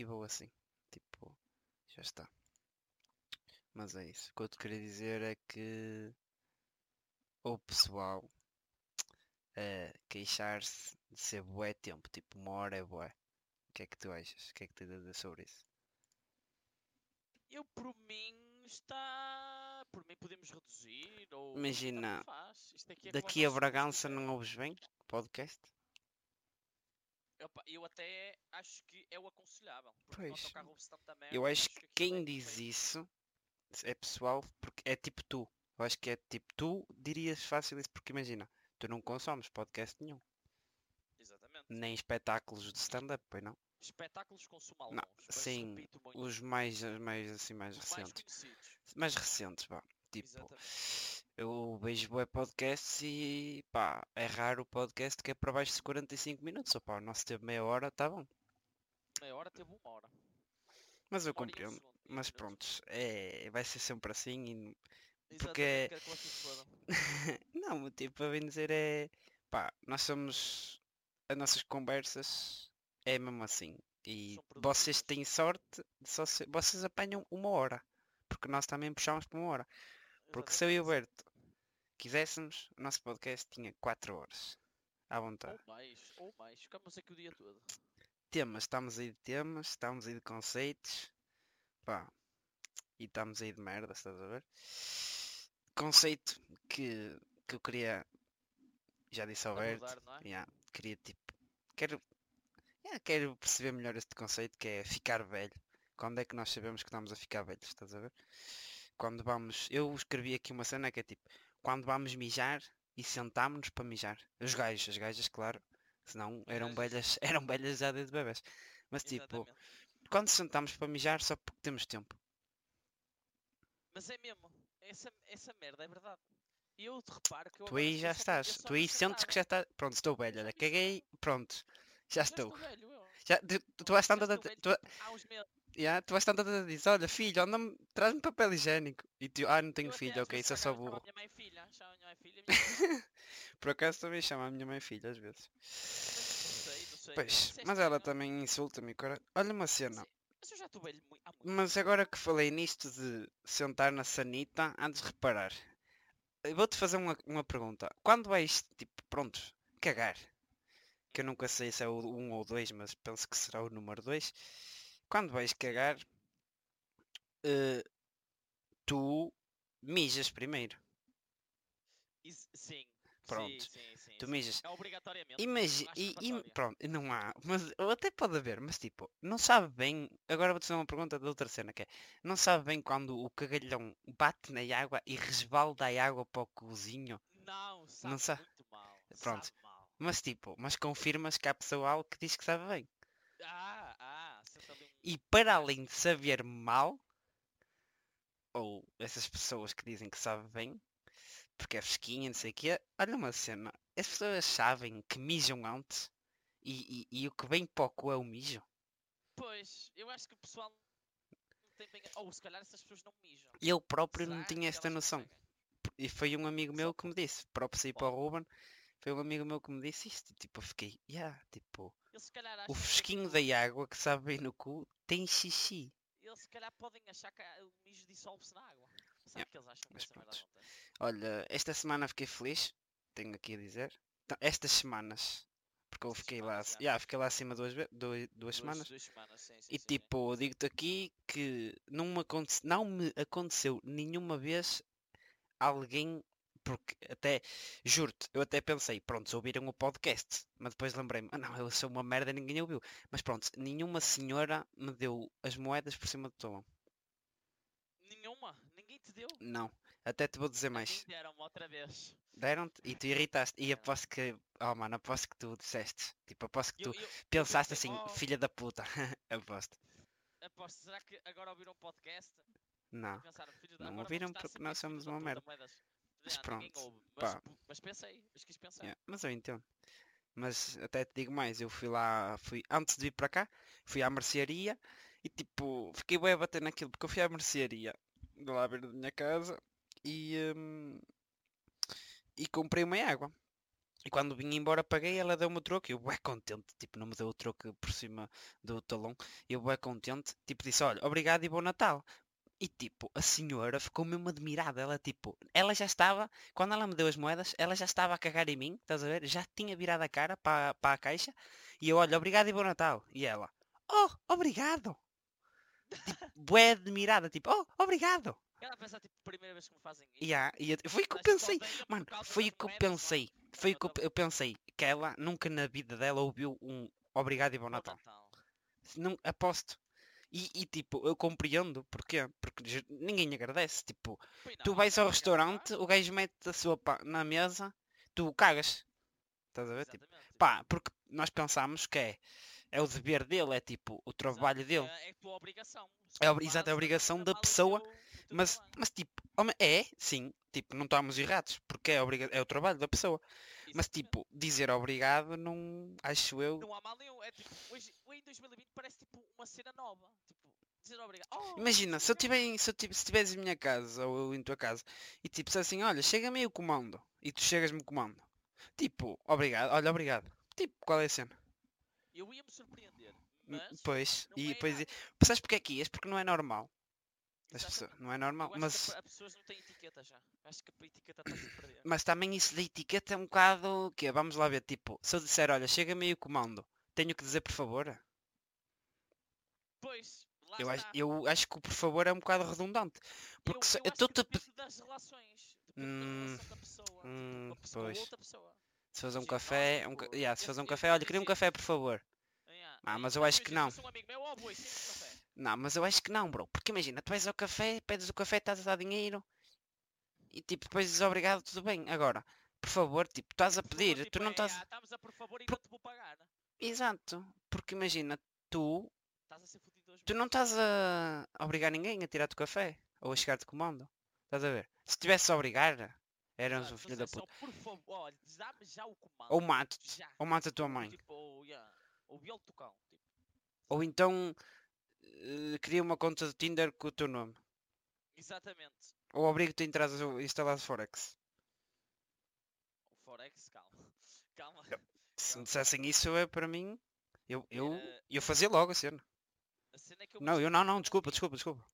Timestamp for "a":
9.56-9.92, 14.90-14.96, 23.44-23.50, 68.22-68.30, 94.18-94.26, 107.12-107.16, 107.94-108.00, 133.94-134.00, 136.42-136.62, 144.46-144.50, 185.86-186.04, 233.54-233.58, 260.68-260.70, 286.32-286.36, 303.14-303.22, 308.14-308.18, 309.02-309.06, 310.02-310.08, 310.94-310.98, 336.48-336.52, 339.68-339.74, 345.10-345.14, 346.72-346.76, 371.06-371.08, 380.80-380.86, 381.46-381.60, 408.60-408.64, 413.58-413.62, 414.92-414.98, 420.58-421.26, 422.02-422.06, 423.12-423.16, 424.44-424.50, 425.32-425.34, 430.50-430.52, 439.62-439.66, 439.90-440.22, 448.72-448.74, 449.72-449.78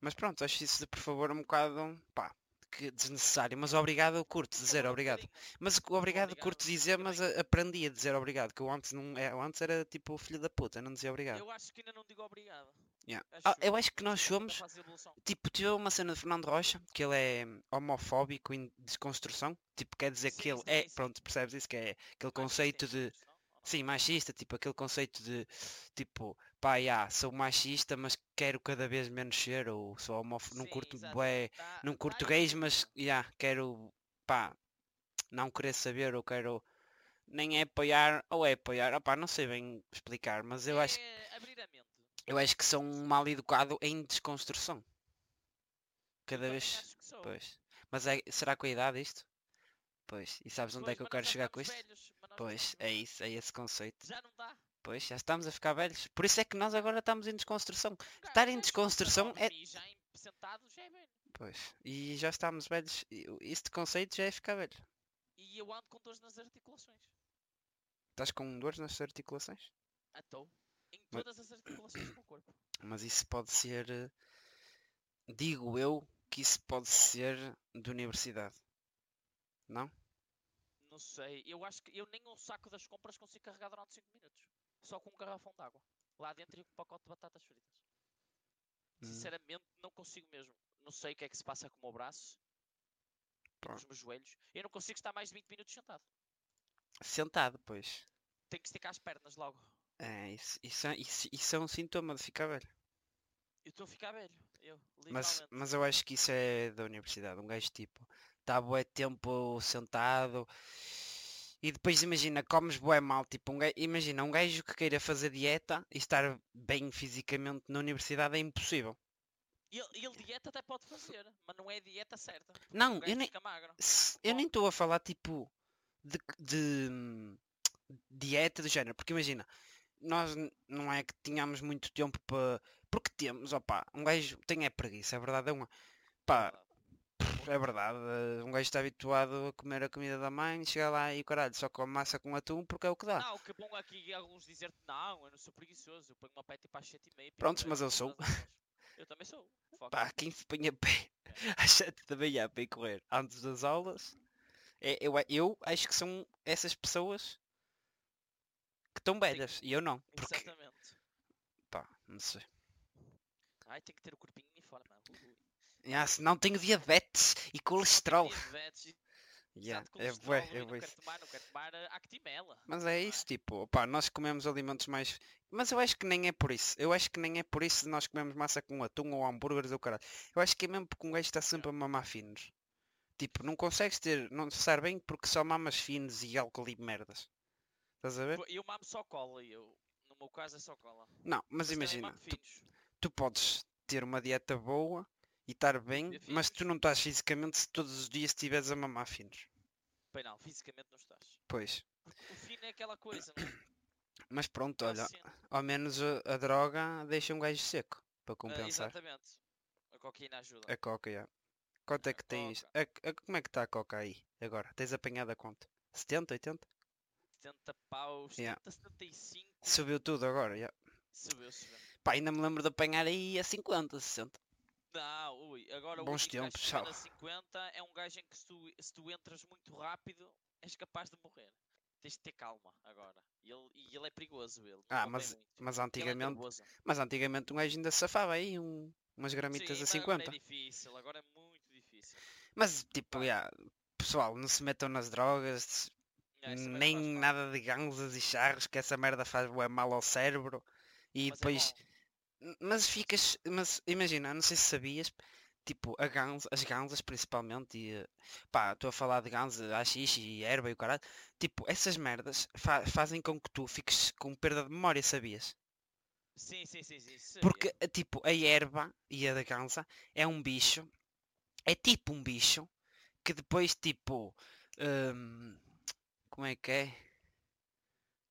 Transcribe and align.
Mas 0.00 0.14
pronto, 0.14 0.44
acho 0.44 0.64
isso 0.64 0.80
de 0.80 0.86
por 0.86 0.98
favor 0.98 1.30
um 1.30 1.38
bocado, 1.38 1.98
pá, 2.14 2.34
que 2.72 2.90
desnecessário. 2.90 3.56
Mas 3.58 3.74
obrigado 3.74 4.16
eu 4.16 4.24
curto 4.24 4.56
dizer 4.56 4.86
obrigado. 4.86 5.28
Mas 5.60 5.76
obrigado 5.90 6.02
obrigado, 6.02 6.36
curto 6.36 6.66
dizer, 6.66 6.98
mas 6.98 7.20
aprendi 7.20 7.86
a 7.86 7.90
dizer 7.90 8.14
obrigado. 8.14 8.52
Que 8.52 8.62
eu 8.62 8.70
antes 8.70 8.92
não 8.92 9.16
é, 9.16 9.30
eu 9.30 9.40
antes 9.40 9.60
era 9.60 9.84
tipo 9.84 10.16
filho 10.18 10.40
da 10.40 10.50
puta, 10.50 10.80
não 10.80 10.92
dizia 10.92 11.10
obrigado. 11.10 11.38
Eu 11.38 11.50
acho 11.50 11.72
que 11.72 11.80
ainda 11.80 11.92
não 11.92 12.04
digo 12.04 12.22
obrigado. 12.22 12.68
Yeah. 13.06 13.26
Acho 13.32 13.48
Ah, 13.48 13.56
eu 13.60 13.74
acho 13.74 13.92
que 13.92 14.04
nós 14.04 14.20
é 14.20 14.24
somos, 14.28 14.62
tipo, 15.24 15.50
tive 15.50 15.70
uma 15.70 15.90
cena 15.90 16.14
de 16.14 16.20
Fernando 16.20 16.46
Rocha, 16.46 16.80
que 16.94 17.02
ele 17.02 17.16
é 17.16 17.46
homofóbico 17.70 18.54
em 18.54 18.70
desconstrução. 18.78 19.56
Tipo, 19.74 19.96
quer 19.96 20.12
dizer 20.12 20.30
que 20.30 20.44
Sim, 20.44 20.50
ele 20.50 20.58
sim, 20.58 20.64
é, 20.66 20.82
sim. 20.82 20.94
pronto, 20.94 21.22
percebes 21.22 21.54
isso? 21.54 21.68
Que 21.68 21.76
é 21.76 21.96
aquele 22.14 22.32
conceito 22.32 22.86
de? 22.86 23.12
Sim, 23.64 23.82
machista, 23.84 24.32
tipo 24.32 24.56
aquele 24.56 24.74
conceito 24.74 25.22
de 25.22 25.46
tipo, 25.94 26.36
pá, 26.62 26.80
já, 26.80 27.10
sou 27.10 27.30
machista, 27.32 27.96
mas 27.96 28.16
quero 28.36 28.58
cada 28.60 28.88
vez 28.88 29.08
menos 29.10 29.36
ser, 29.36 29.68
ou 29.68 29.98
sou 29.98 30.20
homófobo, 30.20 30.56
não 30.56 30.66
curto 30.66 30.96
bué, 31.14 31.50
Tá- 31.56 31.80
não 31.84 31.92
tá 31.94 31.98
curto 32.04 32.24
aí 32.26 32.30
gays, 32.30 32.54
mas 32.54 32.86
já, 32.96 33.24
quero, 33.38 33.92
pá, 34.26 34.56
não 35.30 35.50
querer 35.50 35.74
saber, 35.74 36.14
ou 36.14 36.22
quero, 36.22 36.62
nem 37.26 37.58
é 37.58 37.62
apoiar, 37.62 38.24
ou 38.30 38.46
é 38.46 38.52
apoiar, 38.54 38.94
opá, 38.94 39.16
não 39.16 39.28
sei 39.28 39.46
bem 39.48 39.84
explicar, 39.92 40.42
mas 40.44 40.68
eu 40.68 40.80
acho, 40.80 40.98
É 40.98 41.36
abrir 41.36 41.60
a 41.60 41.66
mente. 41.66 41.86
eu 42.26 42.38
acho 42.38 42.56
que 42.56 42.64
sou 42.64 42.82
um 42.82 43.06
mal 43.06 43.26
educado 43.28 43.78
em 43.82 44.02
desconstrução. 44.04 44.82
Eu 46.26 46.26
Cada 46.26 46.42
também 46.46 46.52
vez, 46.52 46.64
acho 46.78 46.96
que 46.96 47.02
pois. 47.22 47.58
Mas 47.90 48.06
é, 48.06 48.20
será 48.30 48.56
com 48.56 48.66
a 48.66 48.70
idade 48.70 49.00
isto? 49.00 49.24
Pois, 50.06 50.40
e 50.44 50.50
sabes 50.50 50.74
onde 50.76 50.90
é 50.90 50.94
Pois, 50.94 50.96
que 50.96 51.02
eu 51.02 51.08
quero 51.08 51.26
chegar 51.26 51.48
com 51.48 51.60
isto? 51.60 51.72
velhos, 51.72 52.12
Pois, 52.36 52.76
é 52.78 52.90
isso, 52.92 53.22
é 53.22 53.30
esse 53.30 53.52
conceito. 53.52 54.06
Já 54.06 54.20
não 54.22 54.30
dá. 54.36 54.56
Pois, 54.82 55.02
já 55.04 55.16
estamos 55.16 55.46
a 55.46 55.52
ficar 55.52 55.72
velhos. 55.74 56.06
Por 56.08 56.24
isso 56.24 56.40
é 56.40 56.44
que 56.44 56.56
nós 56.56 56.74
agora 56.74 56.98
estamos 56.98 57.26
em 57.26 57.36
desconstrução. 57.36 57.94
Gajo- 57.96 58.28
Estar 58.28 58.48
em 58.48 58.58
desconstrução 58.60 59.32
19 59.32 59.54
é- 59.54 59.62
e 59.62 59.66
já 59.66 59.88
em- 59.88 59.98
sentado 60.14 60.68
já 60.68 60.82
é 60.82 60.88
velho. 60.90 61.08
Pois, 61.34 61.74
e 61.84 62.16
já 62.16 62.28
estamos 62.28 62.66
velhos. 62.66 63.04
Este 63.40 63.70
conceito 63.70 64.16
já 64.16 64.24
é 64.24 64.30
ficar 64.30 64.54
velho. 64.56 64.76
E 65.38 65.58
eu 65.58 65.72
ando 65.72 65.86
com 65.88 65.98
dores 66.00 66.20
nas 66.20 66.36
articulações. 66.38 67.00
Estás 68.10 68.30
com 68.30 68.58
dores 68.58 68.78
nas 68.78 69.00
articulações? 69.00 69.72
Estou. 70.16 70.48
Em 70.92 71.00
Mas- 71.10 71.24
todas 71.24 71.40
as 71.40 71.52
articulações 71.52 72.14
do 72.14 72.22
corpo. 72.24 72.54
Mas 72.82 73.02
isso 73.02 73.26
pode 73.26 73.50
ser. 73.50 73.88
eh, 73.90 74.10
Digo 75.28 75.78
eu 75.78 76.06
que 76.28 76.40
isso 76.42 76.60
pode 76.64 76.88
ser 76.88 77.36
de 77.74 77.90
universidade. 77.90 78.54
Não? 79.68 79.90
Não 80.90 80.98
sei. 80.98 81.42
Eu 81.46 81.64
acho 81.64 81.80
que 81.82 81.96
eu 81.96 82.06
nem 82.12 82.20
um 82.26 82.36
saco 82.36 82.68
das 82.68 82.86
compras 82.86 83.16
consigo 83.16 83.44
carregar 83.44 83.70
durante 83.70 83.94
5 83.94 84.08
minutos. 84.12 84.44
Só 84.82 85.00
com 85.00 85.10
um 85.10 85.16
garrafão 85.16 85.52
de 85.54 85.62
água. 85.62 85.80
Lá 86.18 86.32
dentro 86.32 86.58
e 86.58 86.62
um 86.62 86.74
pacote 86.76 87.04
de 87.04 87.08
batatas 87.08 87.42
fritas. 87.42 87.66
Hum, 89.00 89.06
Sinceramente, 89.06 89.64
não 89.82 89.90
consigo 89.90 90.26
mesmo. 90.30 90.52
Não 90.84 90.92
sei 90.92 91.12
o 91.12 91.16
que 91.16 91.24
é 91.24 91.28
que 91.28 91.36
se 91.36 91.44
passa 91.44 91.68
com 91.70 91.76
o 91.78 91.82
meu 91.90 91.92
braço. 91.92 92.38
Com 93.64 93.74
os 93.74 93.84
meus 93.86 93.98
joelhos. 93.98 94.36
Eu 94.54 94.64
não 94.64 94.70
consigo 94.70 94.98
estar 94.98 95.12
mais 95.14 95.28
de 95.28 95.34
20 95.34 95.48
minutos 95.48 95.72
sentado. 95.72 96.02
Sentado, 97.02 97.58
pois. 97.64 98.06
Tenho 98.48 98.60
que 98.60 98.68
esticar 98.68 98.90
as 98.90 98.98
pernas 98.98 99.36
logo. 99.36 99.58
É, 99.98 100.32
isso, 100.32 100.58
isso, 100.62 100.86
é- 100.88 100.96
isso, 100.96 101.28
isso 101.32 101.56
é 101.56 101.58
um 101.60 101.68
sintoma 101.68 102.14
de 102.14 102.22
ficar 102.22 102.46
velho. 102.48 102.68
Eu 103.64 103.70
estou 103.70 103.84
a 103.84 103.88
ficar 103.88 104.12
velho. 104.12 104.34
Eu, 104.62 104.78
Mas, 105.10 105.42
mas 105.50 105.72
eu 105.72 105.82
acho 105.82 106.04
que 106.04 106.14
isso 106.14 106.30
é 106.30 106.70
da 106.72 106.84
universidade. 106.84 107.40
Um 107.40 107.46
gajo 107.46 107.68
tipo, 107.70 108.06
está 108.40 108.60
bué 108.60 108.84
tempo 108.84 109.60
sentado 109.60 110.46
e 111.62 111.72
depois 111.72 112.02
imagina, 112.02 112.42
comes 112.42 112.76
bué 112.78 113.00
mal. 113.00 113.24
Tipo, 113.24 113.52
um 113.52 113.58
gajo, 113.58 113.72
imagina, 113.76 114.24
um 114.24 114.30
gajo 114.30 114.62
que 114.64 114.74
queira 114.74 114.98
fazer 115.00 115.30
dieta 115.30 115.86
e 115.90 115.98
estar 115.98 116.38
bem 116.52 116.90
fisicamente 116.90 117.64
na 117.68 117.78
universidade 117.78 118.36
é 118.36 118.40
impossível. 118.40 118.96
Ele, 119.70 119.84
ele 119.94 120.16
dieta 120.24 120.50
até 120.50 120.60
pode 120.60 120.84
fazer, 120.84 121.24
mas 121.46 121.56
não 121.56 121.70
é 121.70 121.80
dieta 121.80 122.16
certa. 122.16 122.52
Não, 122.70 122.96
eu 123.04 123.16
nem- 123.16 123.26
fica 123.28 123.40
magro. 123.40 123.72
Se- 123.78 124.18
Eu 124.22 124.34
nem 124.34 124.46
estou 124.46 124.66
a 124.66 124.72
falar 124.72 124.98
tipo 125.00 125.50
de, 126.04 126.18
de, 126.38 126.88
hum, 126.90 127.38
dieta 128.10 128.62
do 128.62 128.68
género, 128.68 128.94
porque 128.94 129.12
imagina, 129.12 129.46
nós 130.00 130.34
não 130.68 130.92
é 130.92 131.02
que 131.02 131.14
tínhamos 131.22 131.60
muito 131.60 131.90
tempo 131.92 132.18
para. 132.26 132.60
Porque 132.90 133.10
temos, 133.16 133.54
opá, 133.54 133.86
um 133.94 134.04
gajo 134.04 134.36
tem 134.46 134.66
é 134.66 134.70
preguiça, 134.70 135.16
a 135.16 135.20
verdade 135.20 135.48
é 135.48 135.52
uma. 135.52 135.68
Pá, 136.26 136.50
Verdade. 136.50 136.71
É 137.48 137.58
verdade. 137.58 137.98
eh, 137.98 138.44
Um 138.44 138.50
gajo 138.52 138.62
está 138.62 138.80
habituado 138.80 139.48
a 139.48 139.52
comer 139.52 139.82
a 139.82 139.88
comida 139.88 140.18
da 140.18 140.30
mãe, 140.30 140.64
chega 140.64 140.90
lá 140.90 141.14
e 141.14 141.24
caralho 141.24 141.54
só 141.54 141.68
come 141.68 141.92
massa 141.92 142.18
com 142.18 142.34
atum 142.34 142.64
porque 142.64 142.86
é 142.86 142.90
o 142.90 142.96
que 142.96 143.06
dá. 143.06 143.18
Não, 143.18 143.38
que 143.38 143.52
bom 143.54 143.74
aqui 143.74 144.12
alguns 144.12 144.44
dizer-te 144.44 144.78
não, 144.86 145.24
eu 145.24 145.30
não 145.30 145.38
sou 145.38 145.52
preguiçoso, 145.52 146.12
eu 146.12 146.16
ponho 146.16 146.32
uma 146.36 146.44
pé 146.44 146.56
tipo 146.56 146.76
às 146.76 146.86
7 146.86 147.08
e 147.08 147.16
meia. 147.16 147.32
Prontos, 147.36 147.64
mas 147.64 147.80
eu 147.80 147.90
sou. 147.90 148.14
Eu 148.96 149.06
também 149.06 149.24
sou. 149.24 149.46
Fuck. 149.78 149.90
Pá, 149.90 150.10
quem 150.12 150.30
se 150.30 150.44
põe 150.46 150.68
a 150.68 150.72
pé 150.72 151.10
às 151.56 151.70
7 151.72 152.06
da 152.06 152.16
manhã 152.16 152.48
para 152.48 152.62
ir 152.62 152.66
correr 152.68 153.02
antes 153.10 153.40
das 153.42 153.64
aulas, 153.64 154.16
é, 154.80 154.98
eu, 155.00 155.14
eu 155.28 155.58
acho 155.62 155.88
que 155.88 155.94
são 155.94 156.26
essas 156.44 156.74
pessoas 156.74 157.38
que 158.94 159.00
estão 159.00 159.18
velhas 159.18 159.58
e 159.62 159.72
eu 159.72 159.80
não. 159.80 160.00
Porque, 160.14 160.34
Exatamente. 160.34 160.94
pá, 161.70 161.88
não 162.06 162.20
sei. 162.20 162.42
Ai, 163.66 163.80
tem 163.80 163.94
que 163.94 164.02
ter 164.02 164.12
o 164.12 164.18
corpinho. 164.18 164.51
Ui, 165.84 165.90
ui. 165.90 165.94
Ah, 165.94 166.06
senão 166.06 166.36
tenho 166.36 166.58
diabetes 166.58 167.34
e 167.52 167.60
colesterol. 167.60 168.28
Diabetes 168.28 168.94
Yeah, 169.54 169.86
é 169.98 170.12
bué, 170.12 170.48
é 170.50 170.60
não 170.60 170.66
quero 170.66 170.92
tomar, 170.92 171.20
não 171.20 171.26
quero 171.26 171.44
tomar 171.44 171.74
eh, 171.74 171.88
Actimela. 171.90 172.58
Mas 172.66 172.86
é 172.86 173.00
isso, 173.00 173.26
tipo, 173.26 173.66
pá, 173.66 173.86
nós 173.86 174.08
comemos 174.08 174.46
alimentos 174.46 174.86
mais. 174.86 175.20
Mas 175.50 175.70
eu 175.70 175.78
acho 175.78 175.98
que 175.98 176.06
nem 176.06 176.26
é 176.26 176.32
por 176.32 176.50
isso. 176.50 176.74
Eu 176.78 176.90
acho 176.92 177.10
que 177.10 177.20
nem 177.20 177.38
é 177.38 177.42
por 177.42 177.62
isso 177.62 177.86
nós 177.86 178.06
comemos 178.06 178.34
massa 178.34 178.62
com 178.62 178.82
atum 178.82 179.12
ou 179.12 179.26
hambúrgueres 179.26 179.70
ou 179.70 179.78
caralho. 179.78 180.02
Eu 180.34 180.40
acho 180.40 180.56
que 180.56 180.64
é 180.64 180.68
mesmo 180.68 180.86
porque 180.86 181.06
um 181.06 181.12
gajo 181.12 181.26
está 181.26 181.42
sempre 181.42 181.68
a 181.68 181.72
mamar 181.72 182.06
finos. 182.06 182.50
Tipo, 183.18 183.42
não 183.42 183.54
consegues 183.54 183.98
ter, 183.98 184.30
não 184.30 184.48
estar 184.48 184.80
bem 184.80 184.98
porque 184.98 185.28
só 185.28 185.44
mamas 185.44 185.76
finos 185.78 186.22
e 186.22 186.38
álcool 186.38 186.68
e 186.68 186.76
merdas. 186.76 187.28
Estás 187.96 188.18
a 188.18 188.24
ver? 188.24 188.40
Eu 188.48 188.64
mamo 188.66 188.84
só 188.84 189.04
cola, 189.04 189.44
e 189.44 189.52
eu. 189.52 189.76
No 190.08 190.16
meu 190.18 190.30
caso 190.30 190.56
é 190.56 190.60
só 190.60 190.74
cola. 190.76 191.06
Não, 191.22 191.44
mas 191.50 191.68
também 191.68 191.76
imagina, 191.76 192.18
tu, 192.28 192.38
tu 193.00 193.10
podes 193.10 193.66
ter 193.86 194.02
uma 194.02 194.20
dieta 194.20 194.56
boa 194.56 195.06
e 195.52 195.54
estar 195.54 195.78
bem, 195.80 196.18
mas 196.28 196.48
tu 196.50 196.64
não 196.64 196.76
estás 196.76 196.98
fisicamente 197.00 197.58
se 197.58 197.68
todos 197.68 197.92
os 198.00 198.08
dias 198.08 198.30
estiveres 198.30 198.70
a 198.70 198.76
mamar 198.76 199.06
finos. 199.06 199.46
Bem, 200.14 200.24
não, 200.24 200.36
fisicamente 200.38 200.88
não 200.90 200.96
estás. 200.98 201.38
Pois. 201.46 201.84
Porque 202.04 202.32
o 202.32 202.36
fino 202.36 202.64
é 202.64 202.68
aquela 202.68 202.96
coisa, 202.96 203.32
não 203.36 203.44
é? 203.46 203.52
Mas 204.30 204.46
pronto, 204.46 204.82
olha, 204.86 205.06
ao 205.50 205.62
menos 205.62 206.00
a, 206.00 206.22
a 206.34 206.36
droga 206.38 207.04
deixa 207.06 207.34
um 207.34 207.38
gajo 207.38 207.60
seco 207.62 208.02
para 208.24 208.32
Ah, 208.32 208.36
compensar. 208.36 208.88
exatamente. 208.88 209.36
A 209.92 209.98
cocaína 209.98 210.38
ajuda. 210.38 210.72
A 210.72 210.76
coca, 210.78 211.12
já. 211.12 211.28
Quanto 211.84 212.06
é 212.08 212.14
que 212.14 212.24
tens? 212.24 212.64
A, 212.72 212.80
a- 212.80 213.14
como 213.26 213.36
é 213.36 213.42
que 213.42 213.48
está 213.50 213.62
a 213.62 213.66
coca 213.66 213.98
aí 213.98 214.16
agora? 214.40 214.70
Tens 214.74 214.92
apanhado 214.94 215.30
a 215.32 215.36
quanto? 215.36 215.68
70, 215.92 216.32
80? 216.34 216.66
70 217.42 217.74
paus, 217.90 218.38
Yeah. 218.38 218.58
70, 218.70 218.70
75. 218.88 219.50
Subiu 219.62 220.00
tudo 220.00 220.24
agora, 220.24 220.56
já. 220.58 220.72
Subiu, 221.12 221.52
subiu. 221.52 221.76
Pá, 222.02 222.12
ainda 222.12 222.32
me 222.32 222.40
lembro 222.40 222.62
de 222.62 222.68
apanhar 222.68 223.06
aí 223.06 223.38
a 223.38 223.44
50, 223.44 224.00
60. 224.00 224.40
Não, 224.94 225.50
ui, 225.50 225.72
agora 225.72 226.04
Bons 226.04 226.26
o 226.26 226.30
gajo 226.30 226.50
tempos, 226.50 226.74
a 226.74 226.92
50 226.92 227.58
é 227.74 227.82
um 227.82 227.92
gajo 227.92 228.20
em 228.20 228.24
que 228.24 228.36
se 228.36 228.46
tu, 228.46 228.60
se 228.78 228.92
tu 228.92 229.10
entras 229.10 229.44
muito 229.44 229.74
rápido 229.76 230.30
és 230.60 230.76
capaz 230.76 231.10
de 231.10 231.16
morrer. 231.22 231.50
Tens 232.02 232.14
de 232.14 232.20
ter 232.20 232.32
calma 232.32 232.74
agora. 232.84 233.22
E 233.44 233.50
ele, 233.50 233.70
e 233.74 233.96
ele 233.96 234.06
é 234.06 234.10
perigoso, 234.10 234.60
ele. 234.60 234.76
não 234.76 234.84
Ah, 234.90 235.06
mas, 235.06 235.36
mas 235.58 235.78
é 235.78 235.82
antigamente, 235.82 236.34
nervoso. 236.34 236.62
mas 236.84 236.98
antigamente 236.98 237.52
um 237.52 237.56
gajo 237.56 237.76
ainda 237.76 237.90
safava 237.90 238.32
aí 238.32 238.58
um, 238.58 238.92
umas 239.16 239.34
gramitas 239.34 239.68
Sim, 239.68 239.74
a 239.74 239.86
mas 239.86 239.94
agora 239.94 240.24
50. 240.24 240.30
é 240.30 240.38
difícil, 240.38 240.96
agora 240.96 241.18
é 241.18 241.24
muito 241.34 241.70
difícil. 241.72 242.18
Mas 242.54 242.84
tipo, 242.92 243.24
já, 243.24 243.50
pessoal, 243.96 244.36
não 244.36 244.48
se 244.48 244.62
metam 244.62 244.88
nas 244.88 245.10
drogas, 245.10 245.90
essa 246.42 246.68
merda 246.68 246.78
nem 246.78 246.96
nada 246.96 247.52
de 247.52 247.60
ganzas 247.60 248.16
e 248.16 248.20
charros, 248.20 248.66
que 248.66 248.78
essa 248.78 248.96
merda 248.96 249.24
faz 249.24 249.48
bué 249.48 249.68
mal 249.68 249.92
ao 249.92 250.02
cérebro. 250.02 250.62
E 251.14 251.30
mas 251.30 251.32
é 251.32 251.34
depois, 251.36 251.72
bom. 251.72 251.91
Mas 252.60 252.86
ficas, 252.88 253.38
mas 253.48 253.80
imagina, 253.86 254.34
não 254.34 254.42
sei 254.42 254.56
se 254.56 254.64
sabias, 254.64 255.12
tipo, 255.64 255.94
a 255.98 256.06
ganza, 256.08 256.48
as 256.52 256.62
ganzas 256.64 257.00
principalmente, 257.00 257.78
e 257.78 258.06
pá, 258.50 258.72
estou 258.72 258.88
a 258.88 258.92
falar 258.92 259.20
de 259.22 259.30
ganza, 259.30 259.76
haxixe 259.76 260.20
e 260.20 260.44
erva 260.44 260.68
e 260.70 260.72
o 260.74 260.76
caralho, 260.76 261.00
tipo, 261.38 261.64
essas 261.68 261.96
merdas 261.96 262.48
fa- 262.56 262.84
fazem 262.86 263.20
com 263.22 263.40
que 263.40 263.50
tu 263.50 263.66
fiques 263.66 264.12
com 264.18 264.34
perda 264.34 264.64
de 264.64 264.70
memória, 264.70 265.02
sabias? 265.02 265.56
Sim, 266.36 266.66
sim, 266.66 266.82
sim, 266.82 266.98
sim. 267.00 267.40
Porque, 267.42 267.68
eh, 267.80 267.88
tipo, 267.98 268.18
a 268.24 268.32
erva 268.32 268.84
e 269.10 269.28
a 269.28 269.34
da 269.34 269.42
ganza 269.42 269.86
é 270.14 270.24
um 270.26 270.42
bicho, 270.42 270.82
é 271.66 271.74
tipo 271.74 272.12
um 272.14 272.22
bicho, 272.22 272.68
que 273.24 273.34
depois, 273.34 273.74
tipo, 273.76 274.34
hum, 274.80 275.58
como 276.30 276.46
é 276.46 276.56
que 276.56 276.72
é? 276.72 276.96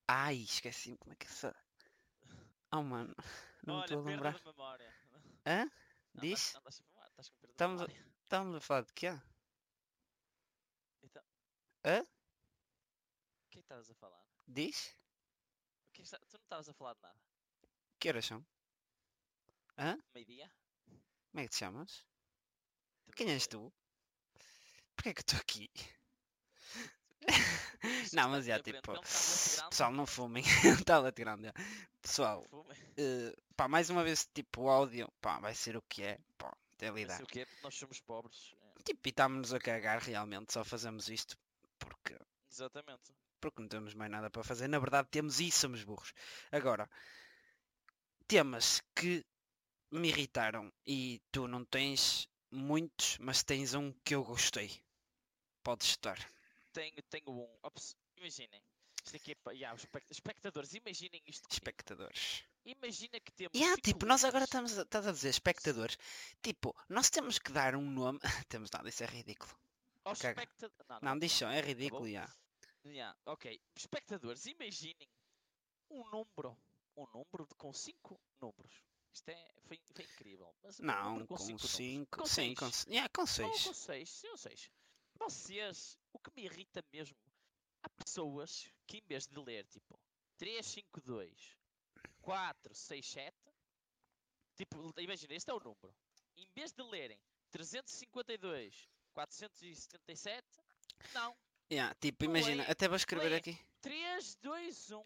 Ai, 0.08 0.44
esqueci 0.44 0.96
como 0.98 1.14
é 1.14 1.16
que 1.16 1.28
se... 1.28 1.48
Oh, 2.72 2.84
mano, 2.84 3.14
não 3.64 3.76
Olha, 3.76 3.84
estou 3.86 4.00
a 4.00 4.04
perda 4.04 4.12
lembrar. 4.24 4.34
de 4.40 4.46
memória. 4.46 4.96
Hã? 5.46 5.62
Andas- 5.62 5.72
Diz? 6.16 6.56
andas 6.56 6.80
a 6.80 6.84
fumar, 6.84 7.08
estás 7.10 7.30
com 7.30 7.36
perda 7.38 7.48
de 7.48 7.54
Estamos 7.54 7.82
a-. 7.82 7.88
Estamos 8.24 8.56
a 8.56 8.62
falar 8.62 8.82
de 8.84 8.94
quê? 8.94 9.08
Então, 11.04 11.24
Hã? 11.86 12.02
o 12.02 13.50
que 13.50 13.58
é 13.58 13.62
estavas 13.62 13.90
a 13.90 13.96
falar? 13.96 14.26
Diz? 14.48 14.88
O 15.90 15.92
que 15.94 16.02
é 16.02 16.04
que 16.04 16.04
está- 16.04 16.20
Tu 16.20 16.38
não 16.38 16.44
estavas 16.44 16.70
a 16.70 16.74
falar 16.74 16.94
de 16.94 17.02
nada. 17.02 17.20
Que 18.00 18.10
horas 18.10 18.26
são? 18.26 18.46
Meio-dia? 20.14 20.50
Como 21.32 21.40
é 21.40 21.44
que 21.44 21.50
te 21.50 21.58
chamas? 21.58 22.06
Também 23.06 23.16
Quem 23.16 23.32
és 23.34 23.48
tu? 23.48 23.74
Porquê 24.96 25.10
é 25.10 25.14
que 25.14 25.22
estou 25.22 25.40
aqui? 25.40 25.70
Não, 28.14 28.24
está 28.24 28.28
mas 28.28 28.46
tipo, 28.64 28.92
é 28.92 29.00
um 29.00 29.04
tablet 29.04 29.06
grande, 29.06 29.70
Pessoal, 29.70 29.92
não 29.92 30.06
fumem. 30.06 30.44
Um 30.66 30.84
grande. 31.14 31.44
já. 31.48 31.54
Pessoal, 32.02 32.48
não 32.52 32.66
eh, 32.98 33.36
pá, 33.56 33.68
mais 33.68 33.90
uma 33.90 34.04
vez, 34.04 34.28
tipo, 34.34 34.64
o 34.64 34.70
áudio, 34.70 35.12
pá, 35.22 35.40
vai 35.40 35.56
ser 35.56 35.78
o 35.78 35.82
que 35.84 36.04
é. 36.04 36.20
Pá, 36.38 36.56
até 36.74 36.90
Não 36.90 36.96
lidar. 36.96 37.22
o 37.22 37.26
quê, 37.28 37.46
porque 37.46 37.62
nós 37.64 37.76
somos 37.76 38.00
pobres. 38.02 38.54
é, 38.78 38.84
Tipo, 38.84 39.08
e 39.08 39.10
estamos-nos 39.10 39.54
a 39.54 39.60
cagar 39.60 40.00
realmente, 40.02 40.52
só 40.54 40.64
fazemos 40.64 41.10
isto 41.10 41.38
porque, 41.80 42.18
Exatamente. 42.52 43.14
porque 43.40 43.62
não 43.62 43.70
temos 43.70 43.94
mais 43.94 44.12
nada 44.12 44.30
para 44.30 44.44
fazer. 44.44 44.68
Na 44.68 44.80
verdade, 44.80 45.08
temos 45.10 45.40
e 45.40 45.52
somos 45.52 45.84
burros. 45.84 46.14
Agora, 46.52 46.90
temas 48.28 48.82
que 48.96 49.26
me 49.92 50.10
irritaram 50.10 50.72
e 50.86 51.22
tu 51.32 51.48
não 51.48 51.66
tens 51.66 52.28
muitos, 52.52 53.18
mas 53.20 53.44
tens 53.44 53.74
um 53.74 53.92
que 54.04 54.16
eu 54.16 54.24
gostei. 54.24 54.82
Podes 55.64 55.88
estar. 55.88 56.18
Tenho, 56.74 57.02
tenho 57.10 57.30
um. 57.30 57.58
Ops, 57.64 57.96
imaginem. 58.18 58.62
Isto 59.04 59.16
aqui 59.16 59.32
é 59.32 59.36
para. 59.36 59.54
Yeah, 59.54 59.80
espectadores, 60.10 60.74
imaginem 60.74 61.22
isto. 61.26 61.44
comigo. 61.44 61.54
Espectadores. 61.54 62.44
Imagina 62.66 63.20
que 63.20 63.32
temos. 63.32 63.56
Há, 63.62 63.66
cinco 63.70 63.82
tipo, 63.82 64.06
nós 64.06 64.24
agora 64.24 64.44
estamos 64.46 64.78
a, 64.78 64.84
estás 64.84 65.08
a 65.08 65.12
dizer 65.12 65.30
espectadores. 65.30 65.98
Tipo, 66.42 66.76
nós 66.88 67.10
temos 67.10 67.40
que 67.40 67.52
dar 67.52 67.76
um 67.76 67.90
nome. 67.90 68.20
temos 68.48 68.70
nada, 68.72 68.88
isso 68.90 69.04
é 69.04 69.08
ridículo. 69.08 69.52
Caga. 70.04 70.30
especta- 70.42 70.72
Não, 70.90 71.00
Não, 71.02 71.20
diz 71.20 71.32
só, 71.32 71.48
é 71.50 71.62
bom? 71.62 71.68
ridículo, 71.68 72.10
já. 72.10 72.30
Yeah, 72.86 73.16
ok. 73.26 73.60
Espectadores, 73.76 74.46
imaginem 74.46 75.08
um 75.90 76.04
número. 76.10 76.58
Um 76.98 77.06
número 77.14 77.48
de, 77.48 77.56
com 77.56 77.72
5 77.72 78.20
números. 78.42 78.84
Isto 79.14 79.30
é, 79.30 79.52
foi, 79.64 79.80
foi 79.94 80.06
incrível. 80.06 80.54
Mas 80.64 80.80
Não, 80.80 81.26
com 81.26 81.38
cinco 81.38 81.52
números. 81.54 81.72
5. 81.72 82.18
Com 82.20 82.26
Sim, 82.26 82.54
com 82.56 82.66
seis. 82.72 82.76
6. 82.76 82.88
Yeah, 82.88 83.10
com 83.10 83.22
Ou 83.22 83.28
6. 83.28 83.64
com 83.64 83.74
6, 83.74 84.10
sim, 84.10 84.28
ou 84.28 84.38
6. 84.38 84.70
Vocês, 85.20 86.00
o 86.14 86.20
que 86.20 86.32
me 86.36 86.44
irrita 86.46 86.84
mesmo, 86.92 87.16
há 87.84 87.90
pessoas 88.04 88.70
que 88.88 88.98
em 88.98 89.04
vez 89.08 89.28
de 89.28 89.40
ler 89.40 89.66
tipo 89.68 90.00
3, 90.38 90.66
5, 90.66 91.02
2, 91.02 91.58
4, 92.22 92.74
6, 92.76 93.06
7, 93.06 93.36
tipo, 94.56 94.94
imagina, 95.00 95.34
este 95.34 95.50
é 95.50 95.54
o 95.54 95.60
número. 95.60 95.94
Em 96.38 96.48
vez 96.56 96.72
de 96.72 96.84
lerem 96.84 97.20
352, 97.52 98.88
477, 99.14 100.44
não. 101.14 101.36
Yeah, 101.72 101.96
tipo, 102.00 102.26
imagina, 102.26 102.64
até 102.64 102.88
vou 102.88 102.98
escrever 102.98 103.34
aqui. 103.34 103.58
3, 103.82 104.36
2, 104.42 104.92
1, 104.92 105.04